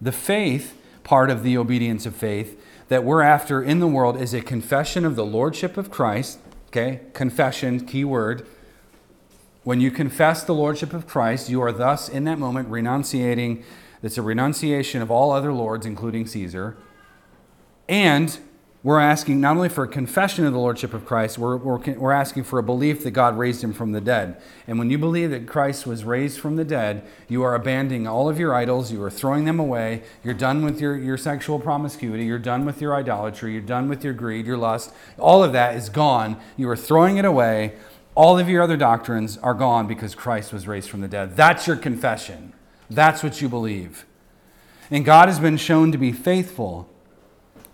The 0.00 0.12
faith 0.12 0.76
part 1.02 1.30
of 1.30 1.42
the 1.42 1.56
obedience 1.56 2.04
of 2.06 2.14
faith 2.14 2.62
that 2.88 3.04
we're 3.04 3.22
after 3.22 3.62
in 3.62 3.80
the 3.80 3.86
world 3.86 4.20
is 4.20 4.34
a 4.34 4.40
confession 4.40 5.04
of 5.04 5.16
the 5.16 5.24
lordship 5.24 5.76
of 5.76 5.90
Christ, 5.90 6.38
okay? 6.68 7.00
Confession, 7.14 7.86
key 7.86 8.04
word 8.04 8.46
when 9.62 9.80
you 9.80 9.90
confess 9.90 10.42
the 10.42 10.54
Lordship 10.54 10.92
of 10.92 11.06
Christ, 11.06 11.50
you 11.50 11.60
are 11.62 11.72
thus, 11.72 12.08
in 12.08 12.24
that 12.24 12.38
moment, 12.38 12.68
renunciating. 12.68 13.62
It's 14.02 14.16
a 14.16 14.22
renunciation 14.22 15.02
of 15.02 15.10
all 15.10 15.32
other 15.32 15.52
lords, 15.52 15.84
including 15.84 16.26
Caesar. 16.26 16.76
And 17.88 18.38
we're 18.82 19.00
asking 19.00 19.42
not 19.42 19.56
only 19.56 19.68
for 19.68 19.84
a 19.84 19.88
confession 19.88 20.46
of 20.46 20.54
the 20.54 20.58
Lordship 20.58 20.94
of 20.94 21.04
Christ, 21.04 21.36
we're, 21.36 21.58
we're, 21.58 21.76
we're 21.76 22.12
asking 22.12 22.44
for 22.44 22.58
a 22.58 22.62
belief 22.62 23.04
that 23.04 23.10
God 23.10 23.36
raised 23.36 23.62
him 23.62 23.74
from 23.74 23.92
the 23.92 24.00
dead. 24.00 24.40
And 24.66 24.78
when 24.78 24.88
you 24.88 24.96
believe 24.96 25.30
that 25.32 25.46
Christ 25.46 25.86
was 25.86 26.04
raised 26.04 26.40
from 26.40 26.56
the 26.56 26.64
dead, 26.64 27.06
you 27.28 27.42
are 27.42 27.54
abandoning 27.54 28.06
all 28.06 28.30
of 28.30 28.38
your 28.38 28.54
idols, 28.54 28.90
you 28.90 29.02
are 29.02 29.10
throwing 29.10 29.44
them 29.44 29.60
away, 29.60 30.02
you're 30.24 30.32
done 30.32 30.64
with 30.64 30.80
your, 30.80 30.96
your 30.96 31.18
sexual 31.18 31.58
promiscuity, 31.58 32.24
you're 32.24 32.38
done 32.38 32.64
with 32.64 32.80
your 32.80 32.94
idolatry, 32.94 33.52
you're 33.52 33.60
done 33.60 33.86
with 33.90 34.02
your 34.02 34.14
greed, 34.14 34.46
your 34.46 34.56
lust. 34.56 34.94
All 35.18 35.44
of 35.44 35.52
that 35.52 35.76
is 35.76 35.90
gone. 35.90 36.40
You 36.56 36.70
are 36.70 36.76
throwing 36.76 37.18
it 37.18 37.26
away 37.26 37.74
all 38.20 38.38
of 38.38 38.50
your 38.50 38.60
other 38.60 38.76
doctrines 38.76 39.38
are 39.38 39.54
gone 39.54 39.86
because 39.86 40.14
Christ 40.14 40.52
was 40.52 40.68
raised 40.68 40.90
from 40.90 41.00
the 41.00 41.08
dead. 41.08 41.36
That's 41.36 41.66
your 41.66 41.76
confession. 41.76 42.52
That's 42.90 43.22
what 43.22 43.40
you 43.40 43.48
believe. 43.48 44.04
And 44.90 45.06
God 45.06 45.28
has 45.28 45.40
been 45.40 45.56
shown 45.56 45.90
to 45.92 45.96
be 45.96 46.12
faithful 46.12 46.86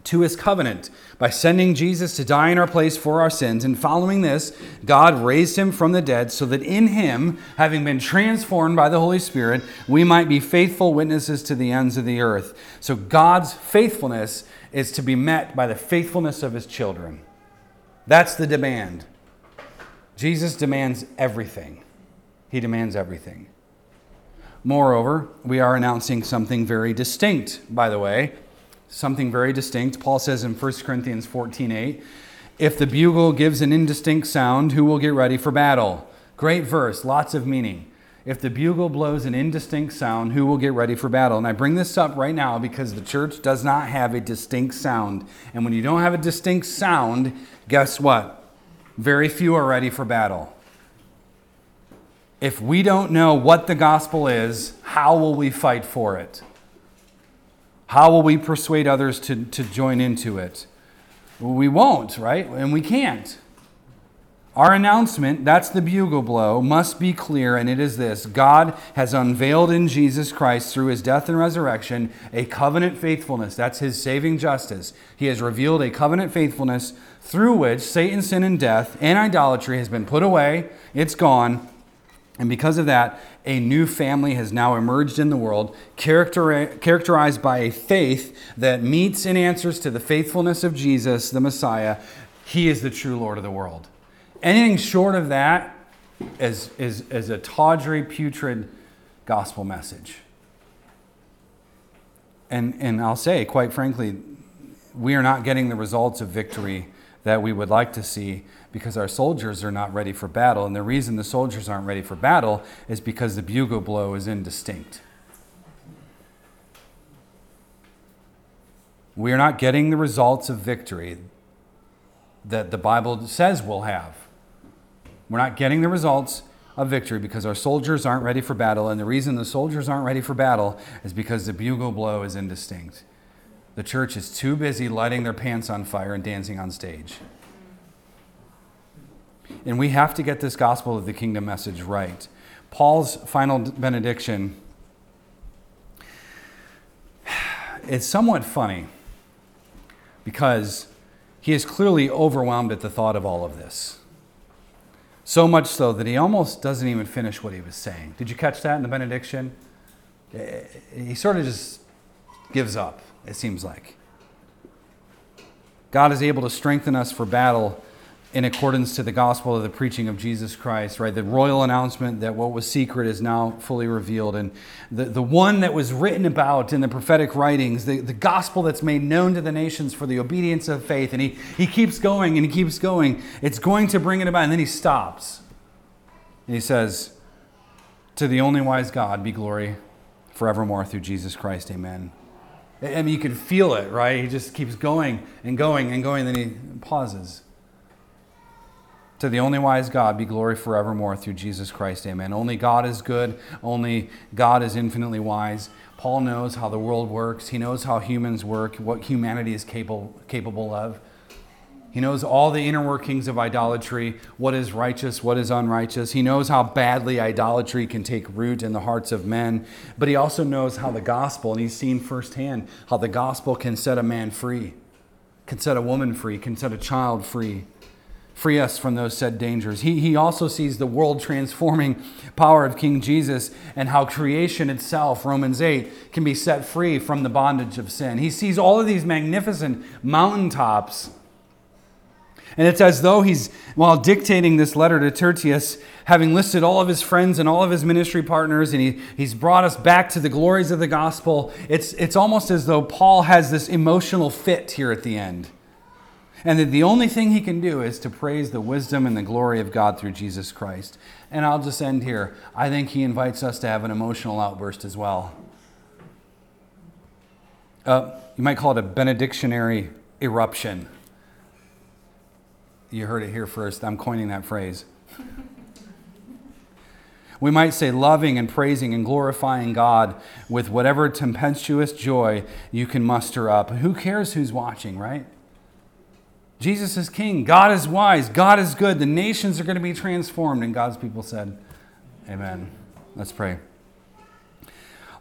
to 0.05 0.21
his 0.21 0.37
covenant 0.37 0.89
by 1.19 1.31
sending 1.31 1.75
Jesus 1.75 2.15
to 2.15 2.25
die 2.25 2.51
in 2.51 2.59
our 2.59 2.69
place 2.69 2.97
for 2.97 3.21
our 3.21 3.29
sins. 3.29 3.65
And 3.65 3.77
following 3.77 4.21
this, 4.21 4.57
God 4.85 5.21
raised 5.21 5.57
him 5.57 5.73
from 5.73 5.91
the 5.91 6.01
dead 6.01 6.31
so 6.31 6.47
that 6.47 6.63
in 6.63 6.87
him, 6.87 7.39
having 7.57 7.85
been 7.85 7.99
transformed 7.99 8.77
by 8.77 8.89
the 8.89 9.01
Holy 9.01 9.19
Spirit, 9.19 9.65
we 9.89 10.05
might 10.05 10.29
be 10.29 10.39
faithful 10.39 10.95
witnesses 10.95 11.43
to 11.43 11.57
the 11.57 11.73
ends 11.73 11.97
of 11.97 12.05
the 12.05 12.21
earth. 12.21 12.57
So 12.79 12.95
God's 12.95 13.53
faithfulness 13.53 14.45
is 14.71 14.93
to 14.93 15.03
be 15.03 15.17
met 15.17 15.57
by 15.57 15.67
the 15.67 15.75
faithfulness 15.75 16.45
of 16.45 16.53
his 16.53 16.67
children. 16.67 17.21
That's 18.07 18.37
the 18.37 18.47
demand. 18.47 19.07
Jesus 20.17 20.57
demands 20.57 21.05
everything. 21.19 21.83
He 22.49 22.59
demands 22.59 22.97
everything. 22.97 23.49
Moreover, 24.64 25.29
we 25.45 25.61
are 25.61 25.77
announcing 25.77 26.23
something 26.23 26.67
very 26.67 26.93
distinct, 26.93 27.61
by 27.71 27.89
the 27.89 27.99
way. 27.99 28.33
Something 28.89 29.31
very 29.31 29.53
distinct. 29.53 30.01
Paul 30.01 30.19
says 30.19 30.43
in 30.43 30.55
1 30.55 30.73
Corinthians 30.85 31.27
14 31.27 31.71
8, 31.71 32.03
if 32.59 32.79
the 32.79 32.87
bugle 32.87 33.33
gives 33.33 33.61
an 33.61 33.73
indistinct 33.73 34.27
sound, 34.27 34.73
who 34.73 34.85
will 34.85 34.99
get 34.99 35.12
ready 35.12 35.37
for 35.37 35.51
battle? 35.51 36.09
Great 36.37 36.64
verse, 36.64 37.05
lots 37.05 37.35
of 37.35 37.47
meaning. 37.47 37.91
if 38.25 38.41
the 38.41 38.51
bugle 38.51 38.89
blows 38.89 39.25
an 39.25 39.37
indistinct 39.37 39.93
sound, 39.93 40.33
who 40.33 40.45
will 40.45 40.57
get 40.57 40.73
ready 40.73 40.97
for 40.97 41.09
battle? 41.09 41.39
And 41.39 41.47
I 41.47 41.53
bring 41.53 41.77
this 41.77 41.97
up 41.97 42.17
right 42.17 42.35
now 42.35 42.59
because 42.59 42.95
the 42.95 43.01
church 43.01 43.41
does 43.41 43.62
not 43.62 43.87
have 43.89 44.14
a 44.14 44.21
distinct 44.21 44.75
sound. 44.75 45.25
And 45.55 45.64
when 45.64 45.73
you 45.73 45.83
don't 45.83 46.01
have 46.01 46.14
a 46.14 46.19
distinct 46.19 46.67
sound, 46.67 47.33
guess 47.69 48.01
what? 48.01 48.46
Very 48.97 49.29
few 49.29 49.55
are 49.55 49.67
ready 49.67 49.91
for 49.91 50.05
battle. 50.05 50.55
If 52.41 52.61
we 52.61 52.83
don't 52.83 53.11
know 53.11 53.35
what 53.35 53.67
the 53.67 53.75
gospel 53.75 54.27
is, 54.27 54.75
how 54.83 55.17
will 55.17 55.35
we 55.35 55.51
fight 55.51 55.85
for 55.85 56.17
it? 56.17 56.43
How 57.89 58.11
will 58.11 58.23
we 58.23 58.37
persuade 58.37 58.87
others 58.87 59.21
to, 59.21 59.45
to 59.45 59.63
join 59.65 60.01
into 60.01 60.39
it? 60.39 60.67
We 61.41 61.69
won't, 61.69 62.19
right? 62.19 62.47
And 62.47 62.73
we 62.73 62.81
can't. 62.81 63.39
Our 64.57 64.73
announcement, 64.73 65.45
that's 65.45 65.69
the 65.69 65.83
bugle 65.83 66.23
blow, 66.23 66.63
must 66.63 66.99
be 66.99 67.13
clear, 67.13 67.59
and 67.59 67.69
it 67.69 67.79
is 67.79 67.99
this 67.99 68.25
God 68.25 68.75
has 68.95 69.13
unveiled 69.13 69.71
in 69.71 69.87
Jesus 69.87 70.33
Christ 70.33 70.73
through 70.73 70.87
his 70.87 71.03
death 71.03 71.29
and 71.29 71.39
resurrection 71.39 72.11
a 72.33 72.47
covenant 72.47 72.97
faithfulness. 72.97 73.55
That's 73.55 73.81
his 73.81 74.03
saving 74.03 74.39
justice. 74.39 74.95
He 75.15 75.27
has 75.27 75.43
revealed 75.43 75.83
a 75.83 75.91
covenant 75.91 76.33
faithfulness 76.33 76.95
through 77.21 77.53
which 77.53 77.83
Satan, 77.83 78.23
sin, 78.23 78.43
and 78.43 78.59
death 78.59 78.97
and 78.99 79.19
idolatry 79.19 79.77
has 79.77 79.91
been 79.91 80.07
put 80.07 80.23
away, 80.23 80.71
it's 80.95 81.15
gone. 81.15 81.69
And 82.39 82.49
because 82.49 82.79
of 82.79 82.87
that, 82.87 83.21
a 83.45 83.61
new 83.61 83.87
family 83.87 84.35
has 84.37 84.55
now 84.55 84.77
emerged 84.77 85.19
in 85.19 85.29
the 85.29 85.37
world, 85.37 85.77
characterized 85.97 87.43
by 87.43 87.59
a 87.59 87.71
faith 87.71 88.35
that 88.57 88.83
meets 88.83 89.27
and 89.27 89.37
answers 89.37 89.79
to 89.81 89.91
the 89.91 90.01
faithfulness 90.01 90.65
of 90.65 90.75
Jesus, 90.75 91.29
the 91.29 91.41
Messiah. 91.43 91.99
He 92.47 92.69
is 92.69 92.81
the 92.81 92.91
true 92.91 93.19
Lord 93.19 93.37
of 93.37 93.45
the 93.45 93.51
world. 93.51 93.89
Anything 94.47 94.77
short 94.77 95.17
of 95.17 95.29
that 95.31 95.77
is, 96.39 96.71
is, 96.79 97.01
is 97.11 97.31
a 97.31 97.37
tawdry, 97.37 98.05
putrid 98.05 98.69
gospel 99.25 99.65
message. 99.65 100.19
And, 102.49 102.77
and 102.79 103.01
I'll 103.01 103.17
say, 103.17 103.45
quite 103.45 103.73
frankly, 103.73 104.19
we 104.95 105.17
are 105.17 105.23
not 105.23 105.43
getting 105.43 105.69
the 105.69 105.75
results 105.75 106.21
of 106.21 106.29
victory 106.29 106.87
that 107.25 107.43
we 107.43 107.53
would 107.53 107.71
like 107.71 107.93
to 107.95 108.05
see 108.05 108.45
because 108.71 108.97
our 108.97 109.09
soldiers 109.09 109.65
are 109.65 109.73
not 109.73 109.93
ready 109.93 110.13
for 110.13 110.29
battle. 110.29 110.65
And 110.65 110.77
the 110.77 110.83
reason 110.83 111.17
the 111.17 111.25
soldiers 111.25 111.69
aren't 111.69 111.85
ready 111.85 112.03
for 112.03 112.15
battle 112.15 112.63
is 112.89 113.01
because 113.01 113.35
the 113.35 113.43
bugle 113.43 113.81
blow 113.81 114.15
is 114.15 114.29
indistinct. 114.29 115.01
We 119.17 119.33
are 119.33 119.39
not 119.39 119.59
getting 119.59 119.91
the 119.91 119.97
results 119.97 120.49
of 120.49 120.59
victory 120.59 121.19
that 122.45 122.71
the 122.71 122.79
Bible 122.79 123.27
says 123.27 123.61
we'll 123.61 123.81
have. 123.81 124.26
We're 125.29 125.39
not 125.39 125.57
getting 125.57 125.81
the 125.81 125.89
results 125.89 126.43
of 126.77 126.89
victory 126.89 127.18
because 127.18 127.47
our 127.47 127.55
soldiers 127.55 128.05
aren't 128.05 128.22
ready 128.22 128.41
for 128.41 128.55
battle. 128.55 128.89
And 128.89 129.01
the 129.01 129.05
reason 129.05 129.37
the 129.37 129.45
soldiers 129.45 129.89
aren't 129.89 130.05
ready 130.05 130.20
for 130.20 130.35
battle 130.35 130.79
is 131.03 131.12
because 131.12 131.47
the 131.47 131.53
bugle 131.53 131.93
blow 131.93 132.22
is 132.22 132.37
indistinct. 132.37 133.05
The 133.74 133.83
church 133.83 134.16
is 134.16 134.37
too 134.37 134.57
busy 134.57 134.89
lighting 134.89 135.22
their 135.22 135.33
pants 135.33 135.68
on 135.68 135.85
fire 135.85 136.14
and 136.14 136.22
dancing 136.22 136.59
on 136.59 136.70
stage. 136.70 137.14
And 139.64 139.79
we 139.79 139.91
have 139.91 140.14
to 140.14 140.22
get 140.22 140.41
this 140.41 140.57
gospel 140.57 140.97
of 140.97 141.07
the 141.07 141.12
kingdom 141.12 141.45
message 141.45 141.83
right. 141.83 142.27
Paul's 142.70 143.16
final 143.16 143.59
benediction 143.59 144.61
it's 147.85 148.07
somewhat 148.07 148.45
funny 148.45 148.87
because 150.24 150.89
he 151.41 151.53
is 151.53 151.64
clearly 151.64 152.11
overwhelmed 152.11 152.72
at 152.72 152.81
the 152.81 152.91
thought 152.91 153.14
of 153.14 153.24
all 153.24 153.45
of 153.45 153.57
this. 153.57 153.99
So 155.29 155.49
much 155.49 155.66
so 155.66 155.93
that 155.93 156.07
he 156.07 156.16
almost 156.16 156.62
doesn't 156.62 156.87
even 156.87 157.05
finish 157.05 157.43
what 157.43 157.53
he 157.53 157.61
was 157.61 157.74
saying. 157.74 158.14
Did 158.16 158.31
you 158.31 158.37
catch 158.37 158.62
that 158.62 158.77
in 158.77 158.83
the 158.83 158.89
benediction? 158.89 159.57
Eh, 160.33 160.62
he 160.95 161.16
sort 161.16 161.37
of 161.37 161.45
just 161.45 161.81
gives 162.53 162.77
up, 162.77 163.01
it 163.27 163.35
seems 163.35 163.64
like. 163.64 163.97
God 165.91 166.12
is 166.12 166.22
able 166.22 166.43
to 166.43 166.49
strengthen 166.49 166.95
us 166.95 167.11
for 167.11 167.27
battle 167.27 167.83
in 168.35 168.45
accordance 168.45 168.97
to 168.97 169.03
the 169.03 169.12
gospel 169.12 169.57
of 169.57 169.62
the 169.62 169.68
preaching 169.68 170.09
of 170.09 170.18
Jesus 170.18 170.57
Christ, 170.57 171.01
right? 171.01 171.14
The 171.14 171.22
royal 171.22 171.62
announcement 171.62 172.20
that 172.20 172.35
what 172.35 172.53
was 172.53 172.70
secret 172.70 173.07
is 173.07 173.22
now 173.22 173.53
fully 173.61 173.87
revealed. 173.87 174.37
And 174.37 174.51
the, 174.91 175.05
the 175.07 175.22
one 175.22 175.61
that 175.61 175.72
was 175.72 175.93
written 175.93 176.27
about 176.27 176.72
in 176.72 176.81
the 176.81 176.89
prophetic 176.89 177.35
writings, 177.35 177.87
the, 177.87 178.01
the 178.01 178.12
gospel 178.12 178.62
that's 178.62 178.83
made 178.83 179.03
known 179.03 179.35
to 179.35 179.41
the 179.41 179.53
nations 179.53 179.95
for 179.95 180.07
the 180.07 180.18
obedience 180.18 180.68
of 180.68 180.85
faith. 180.85 181.12
And 181.12 181.22
he, 181.22 181.39
he 181.57 181.66
keeps 181.66 181.99
going 181.99 182.37
and 182.37 182.45
he 182.45 182.53
keeps 182.53 182.79
going. 182.79 183.22
It's 183.43 183.59
going 183.59 183.87
to 183.89 184.01
bring 184.01 184.20
it 184.20 184.29
about. 184.29 184.43
And 184.43 184.53
then 184.53 184.59
he 184.59 184.66
stops. 184.66 185.41
And 186.47 186.55
he 186.55 186.61
says, 186.61 187.12
To 188.16 188.29
the 188.29 188.41
only 188.41 188.61
wise 188.61 188.91
God 188.91 189.22
be 189.22 189.33
glory 189.33 189.77
forevermore 190.33 190.85
through 190.85 191.01
Jesus 191.01 191.37
Christ. 191.37 191.70
Amen. 191.70 192.12
I 192.83 193.01
mean, 193.01 193.14
you 193.14 193.18
can 193.18 193.35
feel 193.35 193.74
it, 193.74 193.91
right? 193.91 194.22
He 194.22 194.29
just 194.29 194.53
keeps 194.53 194.74
going 194.74 195.27
and 195.43 195.57
going 195.57 195.91
and 195.93 196.03
going. 196.03 196.27
And 196.27 196.37
then 196.37 196.49
he 196.49 196.79
pauses. 196.81 197.43
To 199.21 199.31
the 199.31 199.41
only 199.41 199.59
wise 199.59 199.89
God 199.89 200.19
be 200.19 200.27
glory 200.27 200.57
forevermore 200.57 201.17
through 201.17 201.35
Jesus 201.35 201.71
Christ. 201.71 202.07
Amen. 202.07 202.35
Only 202.35 202.57
God 202.57 202.85
is 202.85 203.01
good. 203.01 203.39
Only 203.62 204.11
God 204.35 204.62
is 204.62 204.77
infinitely 204.77 205.21
wise. 205.21 205.71
Paul 205.97 206.21
knows 206.21 206.57
how 206.57 206.69
the 206.69 206.79
world 206.79 207.09
works. 207.09 207.49
He 207.49 207.57
knows 207.57 207.85
how 207.85 207.99
humans 207.99 208.45
work, 208.45 208.77
what 208.77 209.05
humanity 209.05 209.55
is 209.55 209.64
capable, 209.64 210.14
capable 210.29 210.75
of. 210.75 211.01
He 211.91 212.01
knows 212.03 212.23
all 212.23 212.51
the 212.51 212.69
inner 212.69 212.87
workings 212.87 213.27
of 213.27 213.39
idolatry, 213.39 214.21
what 214.37 214.53
is 214.53 214.73
righteous, 214.73 215.25
what 215.25 215.39
is 215.39 215.51
unrighteous. 215.51 216.12
He 216.12 216.21
knows 216.21 216.49
how 216.49 216.62
badly 216.62 217.19
idolatry 217.19 217.87
can 217.87 218.03
take 218.03 218.29
root 218.37 218.62
in 218.62 218.75
the 218.75 218.81
hearts 218.81 219.12
of 219.12 219.25
men. 219.25 219.64
But 219.97 220.09
he 220.09 220.14
also 220.14 220.45
knows 220.45 220.77
how 220.77 220.91
the 220.91 221.01
gospel, 221.01 221.53
and 221.53 221.61
he's 221.62 221.75
seen 221.75 222.01
firsthand 222.01 222.69
how 222.91 222.99
the 222.99 223.09
gospel 223.09 223.57
can 223.57 223.77
set 223.77 223.97
a 223.97 224.03
man 224.03 224.31
free, 224.31 224.75
can 225.47 225.59
set 225.59 225.79
a 225.79 225.81
woman 225.81 226.12
free, 226.12 226.37
can 226.37 226.55
set 226.55 226.71
a 226.71 226.77
child 226.77 227.25
free 227.25 227.64
free 228.37 228.61
us 228.61 228.76
from 228.76 228.95
those 228.95 229.16
said 229.16 229.39
dangers. 229.39 229.80
He, 229.80 229.99
he 229.99 230.14
also 230.14 230.47
sees 230.47 230.76
the 230.76 230.87
world 230.87 231.22
transforming 231.22 232.03
power 232.37 232.66
of 232.66 232.76
King 232.76 233.01
Jesus 233.01 233.51
and 233.74 233.89
how 233.89 234.05
creation 234.05 234.68
itself, 234.68 235.24
Romans 235.24 235.62
8, 235.62 236.12
can 236.12 236.22
be 236.22 236.34
set 236.34 236.66
free 236.66 236.99
from 236.99 237.22
the 237.22 237.30
bondage 237.30 237.78
of 237.78 237.91
sin. 237.91 238.18
He 238.18 238.28
sees 238.28 238.59
all 238.59 238.78
of 238.78 238.87
these 238.87 239.07
magnificent 239.07 239.82
mountaintops. 240.05 241.09
And 242.59 242.68
it's 242.68 242.82
as 242.82 243.01
though 243.01 243.22
he's, 243.22 243.51
while 243.74 243.97
dictating 243.97 244.59
this 244.59 244.76
letter 244.76 245.01
to 245.01 245.11
Tertius, 245.11 245.78
having 246.05 246.34
listed 246.34 246.62
all 246.62 246.78
of 246.78 246.89
his 246.89 247.01
friends 247.01 247.39
and 247.39 247.49
all 247.49 247.62
of 247.62 247.70
his 247.70 247.87
ministry 247.87 248.22
partners, 248.22 248.74
and 248.74 248.82
he, 248.82 249.01
he's 249.16 249.32
brought 249.32 249.64
us 249.64 249.76
back 249.78 250.11
to 250.11 250.20
the 250.20 250.28
glories 250.28 250.70
of 250.70 250.78
the 250.78 250.87
gospel, 250.87 251.55
it's, 251.70 251.95
it's 251.95 252.16
almost 252.16 252.51
as 252.51 252.66
though 252.66 252.82
Paul 252.82 253.22
has 253.22 253.51
this 253.51 253.66
emotional 253.66 254.28
fit 254.28 254.72
here 254.72 254.93
at 254.93 255.05
the 255.05 255.16
end 255.16 255.49
and 256.47 256.61
that 256.61 256.71
the 256.71 256.85
only 256.85 257.09
thing 257.09 257.33
he 257.33 257.41
can 257.41 257.61
do 257.61 257.83
is 257.83 257.99
to 257.99 258.09
praise 258.09 258.53
the 258.53 258.61
wisdom 258.61 259.05
and 259.05 259.17
the 259.17 259.23
glory 259.23 259.59
of 259.59 259.73
God 259.73 259.99
through 259.99 260.13
Jesus 260.13 260.53
Christ. 260.53 260.97
And 261.29 261.45
I'll 261.45 261.61
just 261.61 261.83
end 261.83 262.05
here. 262.05 262.37
I 262.55 262.71
think 262.71 262.91
he 262.91 263.03
invites 263.03 263.43
us 263.43 263.59
to 263.59 263.67
have 263.67 263.83
an 263.83 263.91
emotional 263.91 264.39
outburst 264.39 264.85
as 264.85 264.97
well. 264.97 265.35
Uh, 267.85 268.13
you 268.37 268.45
might 268.45 268.57
call 268.57 268.71
it 268.71 268.79
a 268.79 268.83
benedictionary 268.83 269.91
eruption. 270.23 270.89
You 272.93 273.07
heard 273.07 273.25
it 273.25 273.31
here 273.31 273.49
first. 273.49 273.83
I'm 273.83 273.97
coining 273.97 274.29
that 274.29 274.45
phrase. 274.45 274.85
We 277.39 277.51
might 277.51 277.75
say 277.75 277.91
loving 277.91 278.39
and 278.39 278.49
praising 278.49 278.95
and 278.95 279.05
glorifying 279.05 279.75
God 279.75 280.19
with 280.49 280.71
whatever 280.71 281.11
tempestuous 281.11 281.93
joy 281.93 282.45
you 282.73 282.87
can 282.87 283.05
muster 283.05 283.51
up. 283.51 283.69
Who 283.69 283.93
cares 283.93 284.33
who's 284.33 284.55
watching, 284.55 284.99
right? 284.99 285.27
Jesus 286.59 286.97
is 286.97 287.09
king. 287.11 287.45
God 287.45 287.71
is 287.71 287.87
wise. 287.87 288.29
God 288.29 288.59
is 288.59 288.75
good. 288.75 288.99
The 288.99 289.07
nations 289.07 289.61
are 289.61 289.65
going 289.65 289.77
to 289.77 289.83
be 289.83 289.93
transformed. 289.93 290.63
And 290.63 290.73
God's 290.73 290.97
people 290.97 291.23
said, 291.23 291.59
Amen. 292.29 292.71
Let's 293.15 293.33
pray. 293.33 293.59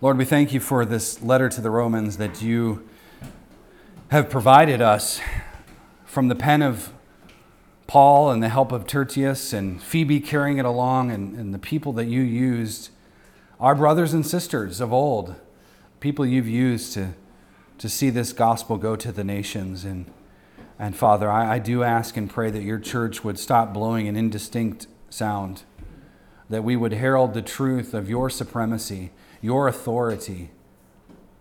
Lord, 0.01 0.17
we 0.17 0.25
thank 0.25 0.53
you 0.53 0.59
for 0.59 0.85
this 0.85 1.21
letter 1.21 1.49
to 1.49 1.61
the 1.61 1.69
Romans 1.69 2.17
that 2.17 2.41
you 2.41 2.87
have 4.09 4.29
provided 4.29 4.81
us 4.81 5.19
from 6.05 6.27
the 6.27 6.35
pen 6.35 6.61
of 6.61 6.91
Paul 7.87 8.31
and 8.31 8.41
the 8.41 8.49
help 8.49 8.71
of 8.71 8.87
Tertius 8.87 9.53
and 9.53 9.81
Phoebe 9.81 10.19
carrying 10.19 10.57
it 10.57 10.65
along 10.65 11.11
and, 11.11 11.35
and 11.35 11.53
the 11.53 11.59
people 11.59 11.93
that 11.93 12.05
you 12.05 12.21
used, 12.21 12.89
our 13.59 13.75
brothers 13.75 14.13
and 14.13 14.25
sisters 14.25 14.81
of 14.81 14.91
old, 14.91 15.35
people 15.99 16.25
you've 16.25 16.47
used 16.47 16.93
to, 16.93 17.13
to 17.77 17.89
see 17.89 18.09
this 18.09 18.33
gospel 18.33 18.77
go 18.77 18.95
to 18.95 19.11
the 19.11 19.23
nations. 19.23 19.85
And 19.85 20.05
and 20.77 20.95
Father, 20.95 21.31
I, 21.31 21.55
I 21.55 21.59
do 21.59 21.83
ask 21.83 22.17
and 22.17 22.29
pray 22.29 22.51
that 22.51 22.63
your 22.63 22.79
church 22.79 23.23
would 23.23 23.39
stop 23.39 23.73
blowing 23.73 24.07
an 24.07 24.15
indistinct 24.15 24.87
sound, 25.09 25.63
that 26.49 26.63
we 26.63 26.75
would 26.75 26.93
herald 26.93 27.33
the 27.33 27.41
truth 27.41 27.93
of 27.93 28.09
your 28.09 28.29
supremacy, 28.29 29.11
your 29.41 29.67
authority, 29.67 30.51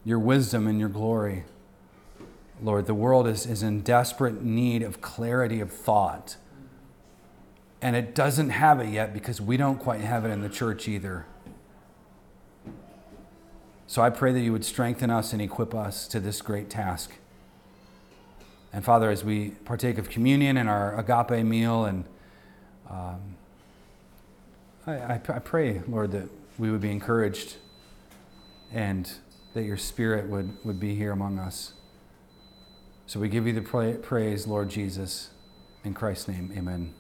your 0.05 0.19
wisdom, 0.19 0.67
and 0.67 0.79
your 0.79 0.89
glory. 0.89 1.45
Lord, 2.63 2.87
the 2.87 2.95
world 2.95 3.27
is, 3.27 3.47
is 3.47 3.63
in 3.63 3.81
desperate 3.81 4.43
need 4.43 4.83
of 4.83 5.01
clarity 5.01 5.61
of 5.61 5.73
thought. 5.73 6.37
And 7.83 7.97
it 7.97 8.15
doesn't 8.15 8.51
have 8.51 8.81
it 8.81 8.89
yet 8.89 9.13
because 9.13 9.41
we 9.41 9.57
don't 9.57 9.79
quite 9.79 10.01
have 10.01 10.25
it 10.25 10.29
in 10.29 10.41
the 10.41 10.49
church 10.49 10.89
either. 10.89 11.27
So 13.87 14.01
I 14.01 14.11
pray 14.11 14.33
that 14.33 14.41
you 14.41 14.53
would 14.53 14.65
strengthen 14.65 15.11
us 15.11 15.33
and 15.33 15.43
equip 15.43 15.75
us 15.75 16.09
to 16.09 16.21
this 16.21 16.41
great 16.41 16.71
task. 16.71 17.13
And 18.75 18.85
Father, 18.85 19.09
as 19.09 19.23
we 19.23 19.51
partake 19.51 19.99
of 19.99 20.11
communion 20.11 20.57
and 20.57 20.69
our 20.69 20.99
agape 20.99 21.47
meal, 21.47 21.85
and 21.85 22.05
um, 22.91 23.37
I, 24.85 24.93
I, 24.93 25.13
I 25.15 25.39
pray, 25.39 25.81
Lord, 25.87 26.11
that 26.11 26.29
we 26.59 26.73
would 26.73 26.81
be 26.81 26.91
encouraged 26.91 27.55
and 28.73 29.09
that 29.55 29.63
your 29.63 29.77
Spirit 29.77 30.29
would, 30.29 30.57
would 30.65 30.81
be 30.81 30.97
here 30.97 31.13
among 31.13 31.39
us. 31.39 31.75
So 33.07 33.21
we 33.21 33.29
give 33.29 33.47
you 33.47 33.53
the 33.53 33.63
praise, 34.03 34.49
Lord 34.49 34.71
Jesus. 34.71 35.31
In 35.85 35.95
Christ's 35.95 36.27
name, 36.27 36.53
amen. 36.57 36.95